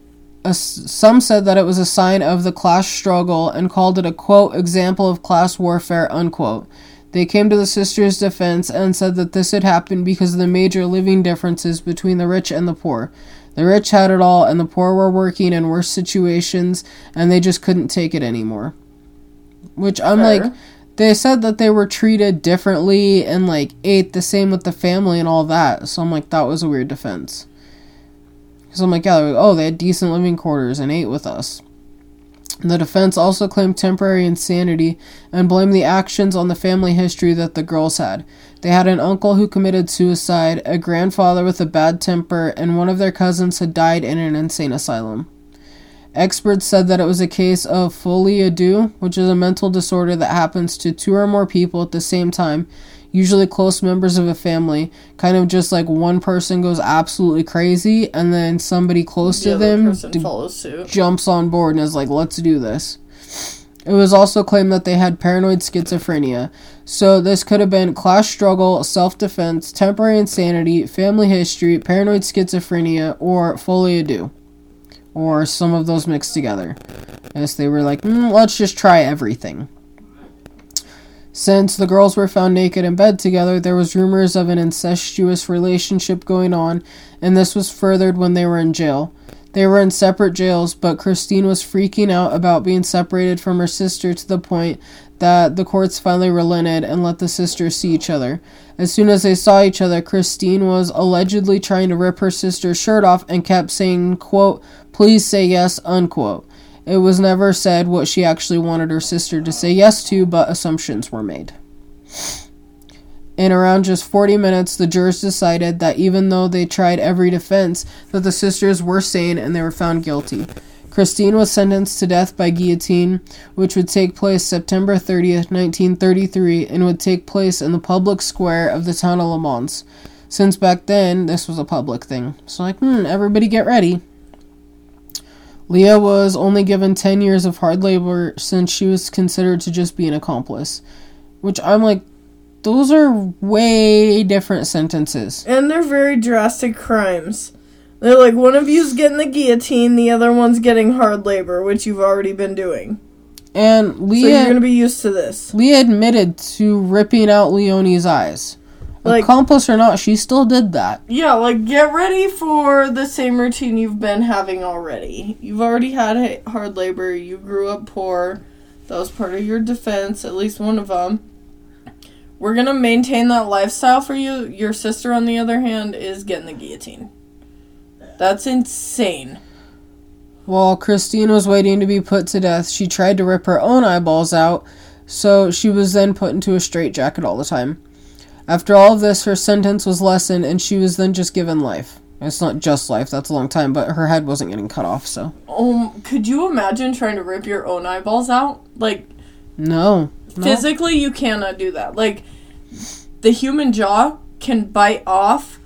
a, 0.45 0.53
some 0.53 1.21
said 1.21 1.45
that 1.45 1.57
it 1.57 1.63
was 1.63 1.79
a 1.79 1.87
sign 1.87 2.21
of 2.21 2.43
the 2.43 2.51
class 2.51 2.89
struggle 2.89 3.49
and 3.49 3.71
called 3.71 3.97
it 3.97 4.05
a 4.05 4.11
quote 4.11 4.57
example 4.57 5.09
of 5.09 5.23
class 5.23 5.57
warfare 5.57 6.11
unquote. 6.11 6.67
They 7.13 7.27
came 7.27 7.49
to 7.49 7.57
the 7.57 7.65
sisters' 7.65 8.19
defense 8.19 8.69
and 8.69 8.97
said 8.97 9.15
that 9.15 9.35
this 9.35 9.53
had 9.53 9.63
happened 9.63 10.05
because 10.05 10.33
of 10.33 10.41
the 10.41 10.49
major 10.49 10.85
living 10.85 11.23
differences 11.23 11.81
between 11.81 12.19
the 12.19 12.27
rich 12.27 12.51
and 12.51 12.67
the 12.67 12.75
poor. 12.75 13.13
The 13.55 13.65
rich 13.65 13.93
had 13.93 14.11
it 14.11 14.21
all 14.21 14.43
and 14.43 14.59
the 14.59 14.65
poor 14.65 14.95
were 14.95 15.13
working 15.13 15.53
in 15.53 15.69
worse 15.69 15.89
situations 15.89 16.83
and 17.15 17.31
they 17.31 17.39
just 17.39 17.63
couldn't 17.63 17.87
take 17.87 18.17
it 18.17 18.23
anymore. 18.25 18.75
Which 19.77 20.01
I'm 20.01 20.19
Fair. 20.19 20.41
like 20.41 20.53
they 20.97 21.15
said 21.15 21.41
that 21.43 21.59
they 21.59 21.71
were 21.71 21.87
treated 21.87 22.43
differently 22.43 23.25
and 23.25 23.47
like 23.47 23.75
ate 23.85 24.13
the 24.13 24.23
same 24.23 24.51
with 24.51 24.65
the 24.65 24.73
family 24.73 25.21
and 25.21 25.29
all 25.29 25.45
that. 25.45 25.87
So 25.87 26.03
I'm 26.03 26.11
like 26.11 26.31
that 26.31 26.43
was 26.49 26.65
a 26.65 26.69
weird 26.69 26.89
defense. 26.89 27.47
Because 28.77 28.85
I'm 28.85 28.91
like, 28.91 29.07
yeah, 29.07 29.33
oh, 29.39 29.55
they 29.55 29.65
had 29.65 29.79
decent 29.79 30.13
living 30.13 30.37
quarters 30.37 30.79
and 30.79 30.93
ate 30.93 31.07
with 31.07 31.27
us. 31.27 31.63
The 32.61 32.77
defense 32.77 33.17
also 33.17 33.49
claimed 33.49 33.79
temporary 33.79 34.27
insanity 34.27 34.99
and 35.33 35.49
blamed 35.49 35.73
the 35.73 35.83
actions 35.83 36.37
on 36.37 36.49
the 36.49 36.55
family 36.55 36.93
history 36.93 37.33
that 37.33 37.55
the 37.55 37.63
girls 37.63 37.97
had. 37.97 38.27
They 38.61 38.69
had 38.69 38.87
an 38.87 39.01
uncle 39.01 39.37
who 39.37 39.49
committed 39.49 39.89
suicide, 39.89 40.61
a 40.67 40.77
grandfather 40.77 41.43
with 41.43 41.59
a 41.59 41.65
bad 41.65 42.03
temper, 42.03 42.53
and 42.59 42.77
one 42.77 42.91
of 42.91 42.99
their 42.99 43.13
cousins 43.13 43.61
had 43.61 43.73
died 43.73 44.05
in 44.05 44.19
an 44.19 44.37
insane 44.37 44.73
asylum. 44.73 45.27
Experts 46.15 46.67
said 46.67 46.87
that 46.89 47.01
it 47.01 47.05
was 47.05 47.23
a 47.23 47.27
case 47.27 47.65
of 47.65 47.95
folie 47.95 48.41
à 48.41 48.55
deux, 48.55 48.93
which 48.99 49.17
is 49.17 49.31
a 49.31 49.35
mental 49.35 49.71
disorder 49.71 50.15
that 50.17 50.33
happens 50.33 50.77
to 50.77 50.93
two 50.93 51.15
or 51.15 51.27
more 51.27 51.47
people 51.47 51.81
at 51.81 51.93
the 51.93 52.01
same 52.03 52.31
time, 52.31 52.69
usually 53.13 53.47
close 53.47 53.83
members 53.83 54.19
of 54.19 54.27
a 54.27 54.35
family. 54.35 54.93
Kind 55.17 55.37
of 55.37 55.49
just 55.49 55.73
like 55.73 55.89
one 55.89 56.21
person 56.21 56.63
goes 56.63 56.81
absolutely 56.81 57.45
crazy, 57.45 58.13
and 58.13 58.33
then 58.33 58.59
somebody 58.59 59.05
close 59.05 59.43
The 59.43 59.53
to 59.53 59.59
them 59.59 59.93
d- 59.93 60.85
jumps 60.85 61.29
on 61.29 61.49
board 61.49 61.77
and 61.77 61.85
is 61.85 61.95
like, 61.95 62.09
let's 62.09 62.37
do 62.37 62.59
this. 62.59 62.99
It 63.87 63.93
was 63.93 64.13
also 64.13 64.43
claimed 64.43 64.73
that 64.73 64.85
they 64.85 64.97
had 64.97 65.21
paranoid 65.21 65.61
schizophrenia. 65.61 66.51
So 66.85 67.21
this 67.21 67.45
could 67.45 67.61
have 67.61 67.71
been 67.71 67.95
class 67.95 68.29
struggle, 68.29 68.83
self 68.83 69.17
defense, 69.17 69.71
temporary 69.71 70.19
insanity, 70.19 70.87
family 70.87 71.29
history, 71.29 71.79
paranoid 71.79 72.23
schizophrenia, 72.23 73.17
or 73.21 73.57
folie 73.57 74.03
à 74.03 74.07
deux. 74.07 74.31
Or 75.15 75.47
some 75.47 75.73
of 75.73 75.87
those 75.87 76.07
mixed 76.07 76.35
together. 76.35 76.77
As 77.35 77.57
they 77.57 77.69
were 77.69 77.83
like, 77.83 78.03
mm, 78.03 78.33
let's 78.33 78.57
just 78.59 78.77
try 78.77 79.01
everything. 79.03 79.69
Since 81.39 81.77
the 81.77 81.87
girls 81.87 82.17
were 82.17 82.29
found 82.29 82.55
naked 82.55 82.83
in 82.87 82.97
bed 82.97 83.19
together, 83.19 83.61
there 83.61 83.77
was 83.77 83.95
rumors 83.95 84.37
of 84.37 84.49
an 84.49 84.57
incestuous 84.57 85.51
relationship 85.51 86.25
going 86.25 86.55
on, 86.55 86.83
and 87.21 87.37
this 87.37 87.55
was 87.55 87.71
furthered 87.71 88.17
when 88.17 88.33
they 88.33 88.47
were 88.47 88.59
in 88.59 88.73
jail. 88.73 89.13
They 89.53 89.67
were 89.67 89.79
in 89.79 89.91
separate 89.91 90.33
jails, 90.33 90.75
but 90.75 90.97
Christine 90.99 91.47
was 91.47 91.63
freaking 91.63 92.11
out 92.11 92.33
about 92.33 92.63
being 92.63 92.83
separated 92.83 93.39
from 93.39 93.59
her 93.59 93.67
sister 93.67 94.15
to 94.15 94.27
the 94.27 94.39
point 94.39 94.81
that 95.19 95.57
the 95.57 95.65
courts 95.67 95.99
finally 95.99 96.31
relented 96.31 96.85
and 96.85 97.03
let 97.03 97.19
the 97.19 97.29
sisters 97.29 97.77
see 97.77 97.93
each 97.93 98.09
other. 98.09 98.41
As 98.79 98.91
soon 98.91 99.11
as 99.11 99.23
they 99.23 99.35
saw 99.35 99.63
each 99.63 99.83
other, 99.83 100.01
Christine 100.01 100.67
was 100.67 100.91
allegedly 100.95 101.61
trying 101.61 101.91
to 101.91 101.97
rip 101.97 102.19
her 102.21 102.31
sister's 102.31 102.81
shirt 102.81 103.05
off 103.05 103.27
and 103.29 103.45
kept 103.45 103.71
saying, 103.71 104.17
quote, 104.17 104.63
please 104.93 105.27
say 105.27 105.45
yes, 105.45 105.81
unquote. 105.85 106.49
It 106.87 106.99
was 106.99 107.19
never 107.19 107.53
said 107.53 107.89
what 107.89 108.07
she 108.07 108.25
actually 108.25 108.61
wanted 108.61 108.93
her 108.93 109.01
sister 109.01 109.43
to 109.43 109.53
say 109.53 109.73
yes 109.73 110.05
to, 110.05 110.25
but 110.25 110.49
assumptions 110.49 111.11
were 111.11 111.23
made. 111.23 111.53
In 113.37 113.53
around 113.53 113.85
just 113.85 114.09
40 114.09 114.37
minutes, 114.37 114.77
the 114.77 114.87
jurors 114.87 115.21
decided 115.21 115.81
that 115.81 115.99
even 115.99 116.29
though 116.29 116.49
they 116.49 116.65
tried 116.65 117.01
every 117.01 117.29
defense, 117.29 117.85
that 118.13 118.21
the 118.21 118.33
sisters 118.33 118.83
were 118.83 119.01
sane 119.01 119.37
and 119.37 119.55
they 119.55 119.61
were 119.61 119.73
found 119.73 120.05
guilty. 120.05 120.47
Christine 120.89 121.37
was 121.37 121.51
sentenced 121.51 121.99
to 121.99 122.07
death 122.07 122.37
by 122.39 122.49
guillotine, 122.49 123.21
which 123.55 123.77
would 123.77 123.89
take 123.89 124.15
place 124.15 124.45
September 124.45 124.95
30th, 124.95 125.51
1933, 125.51 126.69
and 126.69 126.87
would 126.87 126.99
take 126.99 127.27
place 127.27 127.61
in 127.61 127.73
the 127.73 127.79
public 127.79 128.23
square 128.23 128.69
of 128.69 128.87
the 128.87 128.95
town 128.95 129.21
of 129.21 129.27
Le 129.27 129.39
Mans. 129.39 129.85
Since 130.31 130.57
back 130.57 130.87
then, 130.87 131.27
this 131.27 131.49
was 131.49 131.59
a 131.59 131.65
public 131.67 132.07
thing. 132.07 132.35
So, 132.47 132.63
like, 132.63 132.79
hmm, 132.79 133.05
everybody 133.05 133.49
get 133.49 133.67
ready. 133.67 134.01
Leah 135.69 135.99
was 135.99 136.37
only 136.37 136.63
given 136.63 136.95
10 136.95 137.21
years 137.21 137.45
of 137.45 137.59
hard 137.59 137.83
labor 137.83 138.35
since 138.39 138.71
she 138.71 138.87
was 138.87 139.11
considered 139.11 139.61
to 139.63 139.71
just 139.71 139.97
be 139.97 140.07
an 140.07 140.15
accomplice. 140.15 140.83
Which 141.41 141.61
I'm 141.61 141.83
like, 141.83 142.03
those 142.63 142.91
are 142.91 143.13
way 143.41 144.23
different 144.23 144.67
sentences. 144.67 145.45
And 145.47 145.71
they're 145.71 145.83
very 145.83 146.17
drastic 146.17 146.77
crimes. 146.77 147.53
They're 148.01 148.19
like 148.19 148.35
one 148.35 148.55
of 148.55 148.69
you's 148.69 148.93
getting 148.93 149.19
the 149.19 149.27
guillotine, 149.27 149.97
the 149.97 150.11
other 150.11 150.33
one's 150.33 150.59
getting 150.59 150.93
hard 150.93 151.25
labor, 151.25 151.63
which 151.63 151.87
you've 151.87 152.01
already 152.01 152.33
been 152.33 152.55
doing. 152.55 153.01
And 153.55 154.11
Leah. 154.11 154.21
So 154.21 154.29
you're 154.29 154.47
gonna 154.49 154.61
be 154.61 154.71
used 154.71 155.01
to 155.03 155.11
this. 155.11 155.55
Leah 155.55 155.81
admitted 155.81 156.37
to 156.37 156.79
ripping 156.79 157.31
out 157.31 157.53
Leonie's 157.53 158.05
eyes. 158.05 158.59
Like- 159.07 159.25
Accomplice 159.25 159.69
or 159.69 159.77
not, 159.77 159.99
she 159.99 160.17
still 160.17 160.45
did 160.45 160.73
that. 160.73 161.03
Yeah, 161.09 161.35
like 161.35 161.65
get 161.65 161.93
ready 161.93 162.29
for 162.29 162.91
the 162.91 163.07
same 163.07 163.41
routine 163.41 163.77
you've 163.79 164.01
been 164.01 164.23
having 164.23 164.63
already. 164.65 165.37
You've 165.41 165.61
already 165.61 165.93
had 165.93 166.43
hard 166.47 166.77
labor. 166.77 167.15
You 167.15 167.37
grew 167.39 167.69
up 167.69 167.87
poor. 167.87 168.41
That 168.89 168.99
was 168.99 169.11
part 169.11 169.35
of 169.35 169.45
your 169.45 169.59
defense, 169.61 170.25
at 170.25 170.35
least 170.35 170.61
one 170.61 170.79
of 170.79 170.89
them. 170.89 171.21
We're 172.39 172.55
gonna 172.55 172.75
maintain 172.75 173.29
that 173.29 173.49
lifestyle 173.49 174.01
for 174.01 174.15
you. 174.15 174.47
Your 174.47 174.73
sister, 174.73 175.13
on 175.13 175.25
the 175.25 175.39
other 175.39 175.61
hand, 175.61 175.95
is 175.95 176.23
getting 176.23 176.47
the 176.47 176.53
guillotine. 176.53 177.11
That's 178.19 178.47
insane. 178.47 179.39
While 180.45 180.77
Christine 180.77 181.31
was 181.31 181.49
waiting 181.49 181.81
to 181.81 181.87
be 181.87 182.01
put 182.01 182.27
to 182.29 182.41
death, 182.41 182.69
she 182.69 182.87
tried 182.87 183.17
to 183.17 183.25
rip 183.25 183.47
her 183.47 183.61
own 183.61 183.83
eyeballs 183.85 184.33
out, 184.33 184.65
so 185.07 185.51
she 185.51 185.69
was 185.71 185.93
then 185.93 186.15
put 186.15 186.31
into 186.31 186.55
a 186.55 186.61
straitjacket 186.61 187.25
all 187.25 187.37
the 187.37 187.45
time. 187.45 187.83
After 188.49 188.75
all 188.75 188.95
of 188.95 189.01
this, 189.01 189.25
her 189.25 189.35
sentence 189.37 189.85
was 189.87 190.01
lessened 190.01 190.45
and 190.45 190.61
she 190.63 190.77
was 190.79 190.97
then 190.97 191.13
just 191.13 191.35
given 191.35 191.61
life. 191.61 192.01
It's 192.21 192.41
not 192.41 192.61
just 192.61 192.89
life, 192.89 193.11
that's 193.11 193.29
a 193.29 193.35
long 193.35 193.49
time, 193.49 193.73
but 193.73 193.91
her 193.93 194.07
head 194.07 194.27
wasn't 194.27 194.51
getting 194.51 194.69
cut 194.69 194.85
off, 194.87 195.07
so. 195.07 195.35
Um, 195.49 196.01
could 196.03 196.27
you 196.27 196.49
imagine 196.49 196.95
trying 196.95 197.17
to 197.17 197.23
rip 197.23 197.45
your 197.45 197.67
own 197.67 197.85
eyeballs 197.85 198.31
out? 198.31 198.65
Like 198.77 199.07
No. 199.59 200.11
no. 200.37 200.43
physically, 200.43 200.95
you 200.99 201.11
cannot 201.11 201.59
do 201.59 201.73
that. 201.73 201.95
Like 201.97 202.23
the 203.21 203.31
human 203.31 203.73
jaw 203.73 204.19
can 204.41 204.67
bite 204.67 205.03
off 205.07 205.59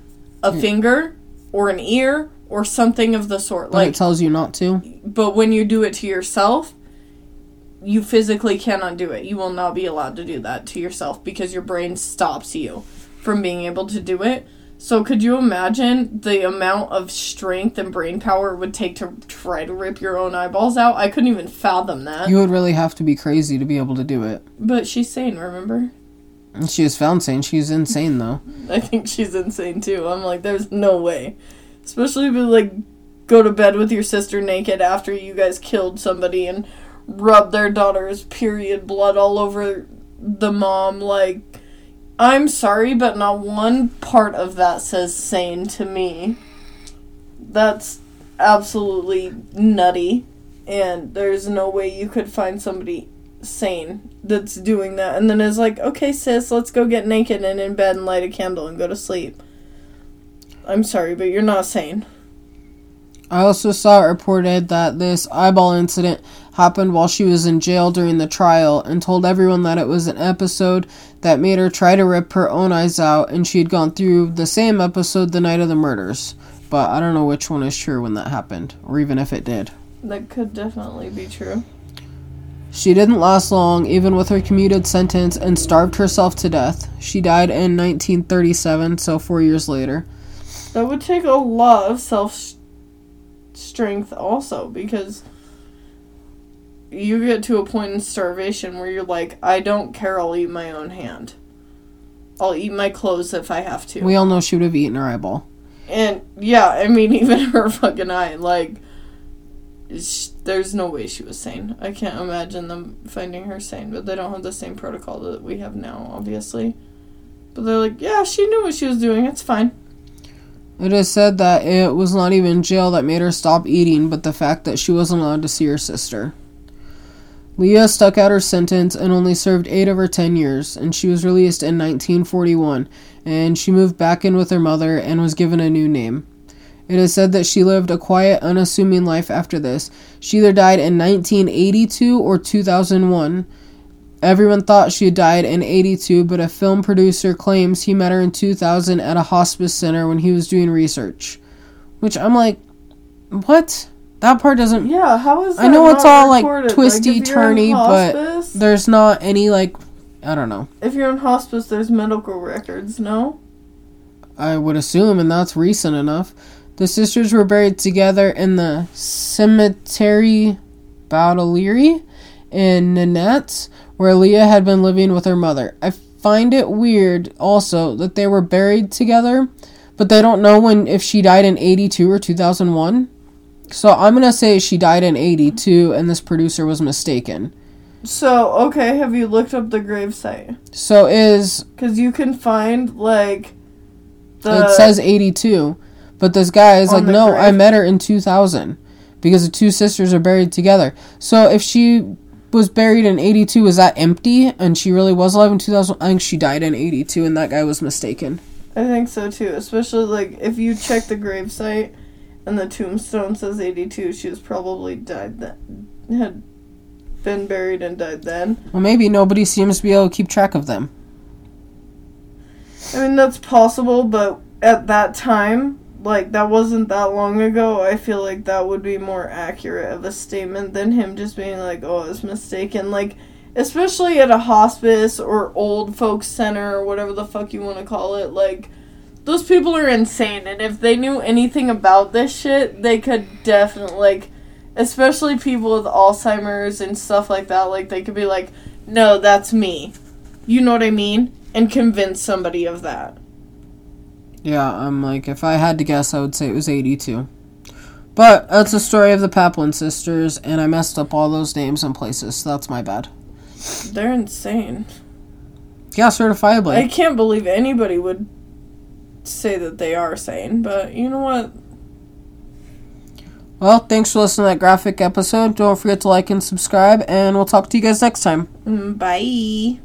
a 0.43 0.53
finger 0.59 1.17
or 1.53 1.69
an 1.69 1.79
ear 1.79 2.31
or 2.49 2.65
something 2.65 3.15
of 3.15 3.29
the 3.29 3.39
sort. 3.39 3.71
But 3.71 3.77
Like 3.79 3.89
it 3.91 3.95
tells 3.95 4.21
you 4.21 4.31
not 4.31 4.53
to. 4.55 4.79
but 5.05 5.37
when 5.37 5.53
you 5.53 5.65
do 5.65 5.83
it 5.85 5.95
to 5.95 6.07
yourself, 6.07 6.75
you 7.83 8.03
physically 8.03 8.59
cannot 8.59 8.97
do 8.97 9.11
it. 9.11 9.25
You 9.25 9.37
will 9.37 9.51
not 9.51 9.75
be 9.75 9.87
allowed 9.87 10.17
to 10.17 10.25
do 10.25 10.39
that 10.41 10.67
to 10.67 10.81
yourself 10.81 11.23
because 11.25 11.53
your 11.53 11.63
brain 11.63 11.97
stops 11.97 12.55
you 12.55 12.85
from 13.21 13.43
being 13.43 13.65
able 13.65 13.87
to 13.87 14.01
do 14.01 14.23
it. 14.23 14.47
So 14.79 15.05
could 15.05 15.23
you 15.23 15.37
imagine 15.37 16.21
the 16.21 16.47
amount 16.47 16.91
of 16.91 17.11
strength 17.11 17.77
and 17.77 17.93
brain 17.93 18.19
power 18.19 18.55
it 18.55 18.57
would 18.57 18.73
take 18.73 18.97
to 18.97 19.15
try 19.29 19.67
to 19.67 19.75
rip 19.75 20.01
your 20.01 20.17
own 20.17 20.35
eyeballs 20.35 20.79
out? 20.79 20.97
I 20.97 21.11
couldn't 21.11 21.29
even 21.29 21.49
fathom 21.49 22.05
that. 22.05 22.31
You 22.31 22.39
would 22.39 22.49
really 22.49 22.73
have 22.73 22.95
to 22.95 23.03
be 23.03 23.15
crazy 23.15 23.59
to 23.59 23.67
be 23.67 23.77
able 23.77 23.95
to 23.97 24.05
do 24.05 24.23
it. 24.23 24.43
but 24.59 24.87
she's 24.87 25.11
sane, 25.11 25.37
remember? 25.37 25.91
She 26.67 26.83
was 26.83 26.97
found 26.97 27.23
sane. 27.23 27.43
She's 27.43 27.71
insane, 27.71 28.19
though. 28.19 28.41
I 28.71 28.81
think 28.81 29.07
she's 29.07 29.35
insane 29.35 29.81
too. 29.81 30.09
I'm 30.09 30.23
like, 30.23 30.43
there's 30.43 30.73
no 30.73 31.01
way. 31.01 31.37
Especially 31.85 32.27
if 32.27 32.35
you 32.35 32.43
like 32.43 32.73
go 33.27 33.43
to 33.43 33.53
bed 33.53 33.77
with 33.77 33.93
your 33.93 34.03
sister 34.03 34.41
naked 34.41 34.81
after 34.81 35.13
you 35.13 35.35
guys 35.35 35.59
killed 35.59 36.01
somebody 36.01 36.47
and 36.47 36.67
rub 37.07 37.53
their 37.53 37.71
daughter's 37.71 38.25
period 38.25 38.87
blood 38.87 39.17
all 39.17 39.39
over 39.39 39.87
the 40.19 40.53
mom. 40.53 41.01
Like, 41.01 41.41
I'm 42.19 42.49
sorry, 42.49 42.95
but 42.95 43.17
not 43.17 43.41
one 43.41 43.89
part 43.89 44.35
of 44.35 44.57
that 44.57 44.83
says 44.83 45.15
sane 45.15 45.67
to 45.69 45.85
me. 45.85 46.37
That's 47.39 48.01
absolutely 48.39 49.35
nutty. 49.53 50.25
And 50.67 51.15
there's 51.15 51.49
no 51.49 51.69
way 51.69 51.89
you 51.89 52.09
could 52.09 52.31
find 52.31 52.61
somebody 52.61 53.09
sane 53.43 54.11
that's 54.23 54.55
doing 54.55 54.97
that 54.97 55.17
and 55.17 55.31
then 55.31 55.41
is 55.41 55.59
like, 55.59 55.79
okay, 55.79 56.13
sis, 56.13 56.51
let's 56.51 56.71
go 56.71 56.85
get 56.85 57.07
naked 57.07 57.43
and 57.43 57.59
in 57.59 57.75
bed 57.75 57.97
and 57.97 58.05
light 58.05 58.23
a 58.23 58.29
candle 58.29 58.67
and 58.67 58.79
go 58.79 58.87
to 58.87 58.97
sleep. 58.97 59.43
I'm 60.67 60.85
sorry, 60.85 61.15
but 61.15 61.25
you're 61.25 61.43
not 61.43 61.65
sane. 61.67 62.07
I 63.31 63.43
also 63.43 63.73
saw 63.73 64.03
it 64.03 64.09
reported 64.09 64.69
that 64.69 64.99
this 64.99 65.27
eyeball 65.29 65.73
incident 65.73 66.21
happened 66.61 66.93
while 66.93 67.09
she 67.09 67.25
was 67.25 67.47
in 67.47 67.59
jail 67.59 67.91
during 67.91 68.19
the 68.19 68.27
trial 68.27 68.83
and 68.83 69.01
told 69.01 69.25
everyone 69.25 69.63
that 69.63 69.79
it 69.79 69.89
was 69.89 70.07
an 70.07 70.19
episode 70.19 70.87
that 71.23 71.41
made 71.41 71.59
her 71.59 71.71
try 71.71 71.97
to 71.97 72.05
rip 72.05 72.35
her 72.35 72.51
own 72.51 72.71
eyes 72.71 73.01
out 73.01 73.31
and 73.31 73.47
she 73.47 73.59
had 73.59 73.71
gone 73.71 73.91
through 73.91 74.31
the 74.33 74.47
same 74.47 74.81
episode 74.81 75.33
the 75.33 75.41
night 75.41 75.61
of 75.61 75.69
the 75.69 75.75
murders. 75.75 76.35
But 76.69 76.91
I 76.91 77.01
don't 77.01 77.15
know 77.15 77.25
which 77.25 77.49
one 77.49 77.63
is 77.63 77.77
true 77.77 78.03
when 78.03 78.15
that 78.15 78.29
happened, 78.29 78.75
or 78.85 79.01
even 79.01 79.19
if 79.19 79.33
it 79.33 79.43
did. 79.43 79.71
That 80.05 80.29
could 80.29 80.53
definitely 80.53 81.09
be 81.09 81.27
true. 81.27 81.65
She 82.71 82.95
didn't 82.95 83.19
last 83.19 83.51
long, 83.51 83.87
even 83.87 84.15
with 84.15 84.29
her 84.29 84.41
commuted 84.41 84.87
sentence, 84.87 85.37
and 85.37 85.59
starved 85.59 85.97
herself 85.97 86.37
to 86.37 86.49
death. 86.49 86.89
She 87.03 87.21
died 87.21 87.51
in 87.51 87.77
1937, 87.77 88.99
so 88.99 89.19
four 89.19 89.43
years 89.43 89.69
later. 89.69 90.07
That 90.75 90.87
would 90.87 91.01
take 91.01 91.25
a 91.25 91.33
lot 91.33 91.91
of 91.91 92.01
self 92.01 92.55
strength 93.55 94.13
also 94.13 94.69
because 94.69 95.25
you 96.91 97.25
get 97.25 97.43
to 97.45 97.59
a 97.59 97.65
point 97.65 97.93
in 97.93 98.01
starvation 98.01 98.79
where 98.79 98.91
you're 98.91 99.05
like, 99.05 99.39
I 99.43 99.61
don't 99.61 99.93
care, 99.93 100.19
I'll 100.19 100.35
eat 100.37 100.51
my 100.51 100.73
own 100.73 100.91
hand. 100.91 101.35
I'll 102.41 102.55
eat 102.55 102.73
my 102.73 102.91
clothes 102.91 103.33
if 103.35 103.51
I 103.51 103.61
have 103.61 103.87
to. 103.89 104.03
We 104.03 104.17
all 104.17 104.27
know 104.27 104.41
she 104.41 104.57
would 104.57 104.65
have 104.65 104.75
eaten 104.75 104.97
her 104.97 105.07
eyeball. 105.07 105.47
And 105.89 106.23
yeah, 106.39 106.69
I 106.69 106.89
mean, 106.89 107.13
even 107.15 107.39
her 107.51 107.69
fucking 107.71 108.11
eye, 108.11 108.37
like, 108.37 108.77
sh- 109.97 110.29
there's 110.45 110.75
no 110.75 110.89
way 110.89 111.07
she 111.07 111.23
was 111.23 111.39
sane. 111.39 111.77
I 111.81 111.93
can't 111.93 112.21
imagine 112.21 112.69
them 112.69 112.97
finding 113.07 113.45
her 113.45 113.61
sane, 113.61 113.91
but 113.91 114.07
they 114.07 114.15
don't 114.15 114.33
have 114.33 114.43
the 114.43 114.53
same 114.53 114.75
protocol 114.75 115.21
that 115.21 115.43
we 115.43 115.59
have 115.59 115.77
now, 115.77 116.11
obviously. 116.13 116.75
But 117.55 117.65
they're 117.65 117.79
like, 117.79 118.01
yeah, 118.01 118.25
she 118.25 118.47
knew 118.47 118.63
what 118.63 118.75
she 118.75 118.87
was 118.87 118.99
doing. 118.99 119.27
It's 119.27 119.43
fine. 119.43 119.73
It 120.81 120.95
is 120.95 121.11
said 121.11 121.37
that 121.39 121.67
it 121.67 121.95
was 121.95 122.15
not 122.15 122.33
even 122.33 122.63
jail 122.63 122.91
that 122.93 123.05
made 123.05 123.21
her 123.21 123.33
stop 123.33 123.67
eating, 123.67 124.09
but 124.09 124.23
the 124.23 124.33
fact 124.33 124.65
that 124.65 124.79
she 124.79 124.93
wasn't 124.93 125.21
allowed 125.21 125.43
to 125.43 125.49
see 125.49 125.67
her 125.67 125.77
sister. 125.77 126.33
Leah 127.57 127.89
stuck 127.89 128.17
out 128.17 128.31
her 128.31 128.41
sentence 128.41 128.95
and 128.95 129.13
only 129.13 129.35
served 129.35 129.69
8 129.69 129.89
of 129.89 129.97
her 129.97 130.09
10 130.09 130.37
years, 130.37 130.77
and 130.77 130.95
she 130.95 131.09
was 131.09 131.25
released 131.25 131.63
in 131.63 131.77
1941, 131.77 132.89
and 133.25 133.59
she 133.59 133.71
moved 133.71 133.99
back 133.99 134.25
in 134.25 134.37
with 134.37 134.51
her 134.51 134.59
mother 134.61 134.99
and 134.99 135.21
was 135.21 135.35
given 135.35 135.61
a 135.61 135.69
new 135.69 135.89
name. 135.89 136.27
It 136.89 136.99
is 136.99 137.15
said 137.15 137.33
that 137.33 137.47
she 137.47 137.63
lived 137.63 137.91
a 137.91 137.99
quiet, 137.99 138.43
unassuming 138.43 139.05
life 139.05 139.31
after 139.31 139.59
this. 139.59 139.91
She 140.19 140.39
either 140.39 140.53
died 140.53 140.79
in 140.79 140.99
1982 140.99 142.19
or 142.19 142.39
2001. 142.39 143.47
Everyone 144.23 144.63
thought 144.63 144.91
she 144.91 145.05
had 145.05 145.15
died 145.15 145.45
in 145.45 145.63
82, 145.63 146.25
but 146.25 146.41
a 146.41 146.49
film 146.49 146.83
producer 146.83 147.35
claims 147.35 147.83
he 147.83 147.95
met 147.95 148.11
her 148.11 148.21
in 148.21 148.33
2000 148.33 149.01
at 149.01 149.17
a 149.17 149.23
hospice 149.25 149.75
center 149.75 150.09
when 150.09 150.19
he 150.19 150.33
was 150.33 150.49
doing 150.49 150.71
research. 150.71 151.39
Which 152.01 152.17
I'm 152.17 152.35
like, 152.35 152.59
what? 153.29 153.90
That 154.21 154.41
part 154.41 154.59
doesn't. 154.59 154.87
Yeah, 154.89 155.17
how 155.19 155.45
is 155.45 155.57
that 155.57 155.65
I 155.65 155.69
know 155.69 155.89
it's 155.91 156.05
all 156.05 156.29
like 156.29 156.45
twisty, 156.73 157.19
in 157.19 157.23
turny, 157.23 157.73
but 157.73 158.47
there's 158.59 158.87
not 158.87 159.19
any 159.23 159.51
like. 159.51 159.75
I 160.23 160.35
don't 160.35 160.51
know. 160.51 160.69
if 160.83 160.93
you're 160.95 161.09
in 161.09 161.19
hospice, 161.19 161.69
there's 161.69 161.91
medical 161.91 162.39
records. 162.39 163.01
No, 163.01 163.41
I 164.37 164.59
would 164.59 164.77
assume, 164.77 165.19
and 165.19 165.31
that's 165.31 165.57
recent 165.57 165.97
enough. 165.97 166.35
The 166.77 166.87
sisters 166.87 167.33
were 167.33 167.45
buried 167.45 167.79
together 167.79 168.31
in 168.31 168.57
the 168.57 168.87
cemetery 168.93 170.59
Baudelaire 171.09 172.01
in 172.51 172.95
Nanette, 172.95 173.69
where 173.97 174.15
Leah 174.15 174.47
had 174.47 174.65
been 174.65 174.83
living 174.83 175.13
with 175.13 175.25
her 175.25 175.37
mother. 175.37 175.77
I 175.83 175.91
find 175.91 176.53
it 176.53 176.71
weird 176.71 177.35
also 177.39 177.95
that 177.97 178.15
they 178.15 178.27
were 178.27 178.41
buried 178.41 178.93
together, 178.93 179.49
but 179.97 180.09
they 180.09 180.21
don't 180.23 180.43
know 180.43 180.61
when 180.61 180.87
if 180.87 181.03
she 181.03 181.23
died 181.23 181.45
in 181.45 181.57
82 181.59 182.11
or 182.11 182.19
2001. 182.19 183.09
So 183.73 183.91
I'm 183.91 184.15
going 184.15 184.27
to 184.27 184.33
say 184.33 184.59
she 184.59 184.77
died 184.77 185.03
in 185.03 185.17
82 185.17 185.93
and 185.93 186.09
this 186.09 186.21
producer 186.21 186.67
was 186.67 186.81
mistaken. 186.81 187.55
so 188.05 188.53
okay. 188.67 188.97
Have 188.99 189.15
you 189.15 189.27
looked 189.27 189.55
up 189.55 189.71
the 189.71 189.81
gravesite? 189.81 190.57
So 190.75 191.07
is 191.07 191.65
Because 191.65 191.99
you 191.99 192.13
can 192.13 192.35
find 192.35 192.97
like 192.97 193.55
the 194.41 194.65
it 194.65 194.71
says 194.71 194.99
82, 194.99 195.77
but 196.19 196.33
this 196.33 196.51
guy 196.51 196.81
is 196.81 196.93
like, 196.93 197.05
no, 197.05 197.35
I 197.35 197.53
met 197.53 197.75
her 197.75 197.85
in 197.85 197.99
2000 197.99 198.79
because 199.21 199.45
the 199.45 199.53
two 199.53 199.71
sisters 199.71 200.15
are 200.15 200.19
buried 200.19 200.51
together. 200.51 200.95
So 201.19 201.51
if 201.51 201.61
she 201.61 202.17
was 202.53 202.69
buried 202.69 203.05
in 203.05 203.19
82, 203.19 203.67
is 203.67 203.77
that 203.77 203.99
empty? 203.99 204.47
And 204.59 204.77
she 204.77 204.93
really 204.93 205.13
was 205.13 205.35
alive 205.35 205.53
in 205.53 205.59
2000? 205.59 205.97
I 206.01 206.09
think 206.09 206.21
she 206.21 206.37
died 206.37 206.63
in 206.63 206.75
82, 206.75 207.25
and 207.25 207.37
that 207.37 207.51
guy 207.51 207.65
was 207.65 207.83
mistaken. 207.83 208.41
I 208.75 208.85
think 208.85 209.09
so 209.09 209.31
too. 209.31 209.49
Especially 209.49 210.05
like 210.05 210.39
if 210.41 210.59
you 210.59 210.75
check 210.75 211.07
the 211.07 211.17
gravesite 211.17 211.95
and 212.47 212.59
the 212.59 212.67
tombstone 212.67 213.35
says 213.35 213.61
82, 213.61 214.13
she 214.13 214.31
was 214.31 214.41
probably 214.41 214.97
died 214.97 215.41
then. 215.41 215.89
Had 216.11 216.43
been 217.23 217.47
buried 217.47 217.83
and 217.83 217.99
died 217.99 218.23
then. 218.23 218.57
Well, 218.73 218.83
maybe 218.83 219.09
nobody 219.09 219.45
seems 219.45 219.79
to 219.79 219.83
be 219.83 219.93
able 219.93 220.09
to 220.09 220.17
keep 220.17 220.29
track 220.29 220.55
of 220.55 220.67
them. 220.67 220.91
I 222.95 223.07
mean 223.07 223.17
that's 223.17 223.39
possible, 223.39 224.05
but 224.05 224.41
at 224.63 224.87
that 224.87 225.15
time, 225.15 225.79
like 226.03 226.33
that 226.33 226.49
wasn't 226.49 226.89
that 226.89 227.13
long 227.13 227.41
ago. 227.41 227.83
I 227.83 227.97
feel 227.97 228.23
like 228.23 228.47
that 228.47 228.67
would 228.67 228.83
be 228.83 228.99
more 228.99 229.29
accurate 229.29 229.93
of 229.93 230.05
a 230.05 230.13
statement 230.13 230.73
than 230.73 230.93
him 230.93 231.15
just 231.15 231.37
being 231.37 231.59
like, 231.59 231.85
"Oh, 231.85 231.99
I 231.99 232.09
was 232.09 232.25
mistaken." 232.25 232.91
Like 232.91 233.17
especially 233.57 234.21
at 234.21 234.31
a 234.31 234.39
hospice 234.39 235.19
or 235.19 235.53
old 235.55 235.97
folks 235.97 236.27
center 236.27 236.77
or 236.77 236.85
whatever 236.85 237.13
the 237.13 237.25
fuck 237.25 237.53
you 237.53 237.63
want 237.63 237.79
to 237.79 237.85
call 237.85 238.17
it. 238.17 238.33
Like, 238.33 238.71
those 239.31 239.45
people 239.45 239.77
are 239.77 239.89
insane, 239.89 240.49
and 240.49 240.61
if 240.61 240.81
they 240.81 240.97
knew 240.97 241.21
anything 241.21 241.71
about 241.71 242.13
this 242.13 242.37
shit, 242.37 242.83
they 242.83 242.99
could 242.99 243.27
definitely 243.45 243.97
like, 243.97 244.31
especially 244.75 245.39
people 245.39 245.75
with 245.75 245.85
Alzheimer's 245.85 246.81
and 246.81 246.99
stuff 246.99 247.31
like 247.31 247.47
that. 247.47 247.63
Like, 247.65 247.91
they 247.91 248.03
could 248.03 248.15
be 248.15 248.27
like, 248.27 248.49
"No, 248.89 249.19
that's 249.19 249.53
me," 249.53 249.93
you 250.47 250.61
know 250.61 250.73
what 250.73 250.83
I 250.83 250.91
mean, 250.91 251.33
and 251.55 251.71
convince 251.71 252.21
somebody 252.21 252.65
of 252.65 252.83
that. 252.83 253.19
Yeah, 254.43 254.75
I'm 254.75 255.01
like, 255.03 255.29
if 255.29 255.45
I 255.45 255.55
had 255.55 255.79
to 255.79 255.85
guess, 255.85 256.13
I 256.13 256.21
would 256.21 256.35
say 256.35 256.49
it 256.49 256.55
was 256.55 256.69
82. 256.69 257.29
But 258.17 258.49
that's 258.49 258.73
the 258.73 258.81
story 258.81 259.13
of 259.13 259.21
the 259.21 259.29
Papin 259.29 259.73
sisters, 259.73 260.39
and 260.39 260.61
I 260.61 260.67
messed 260.67 260.99
up 260.99 261.15
all 261.15 261.31
those 261.31 261.55
names 261.55 261.85
and 261.85 261.95
places, 261.95 262.35
so 262.35 262.51
that's 262.51 262.69
my 262.69 262.83
bad. 262.83 263.09
They're 263.93 264.13
insane. 264.13 264.87
Yeah, 265.95 266.09
certifiably. 266.09 266.75
I 266.75 266.89
can't 266.89 267.17
believe 267.17 267.47
anybody 267.47 267.99
would 267.99 268.27
say 269.25 269.59
that 269.59 269.79
they 269.79 269.95
are 269.95 270.17
sane, 270.17 270.63
but 270.63 270.95
you 270.95 271.09
know 271.09 271.19
what? 271.19 271.53
Well, 273.59 273.81
thanks 273.81 274.13
for 274.13 274.21
listening 274.21 274.47
to 274.47 274.49
that 274.55 274.59
graphic 274.59 275.01
episode. 275.03 275.57
Don't 275.57 275.79
forget 275.79 276.01
to 276.03 276.09
like 276.09 276.31
and 276.31 276.43
subscribe, 276.43 277.05
and 277.07 277.37
we'll 277.37 277.45
talk 277.45 277.69
to 277.71 277.77
you 277.77 277.83
guys 277.83 278.01
next 278.01 278.23
time. 278.23 278.49
Mm, 278.65 278.99
Bye. 278.99 279.81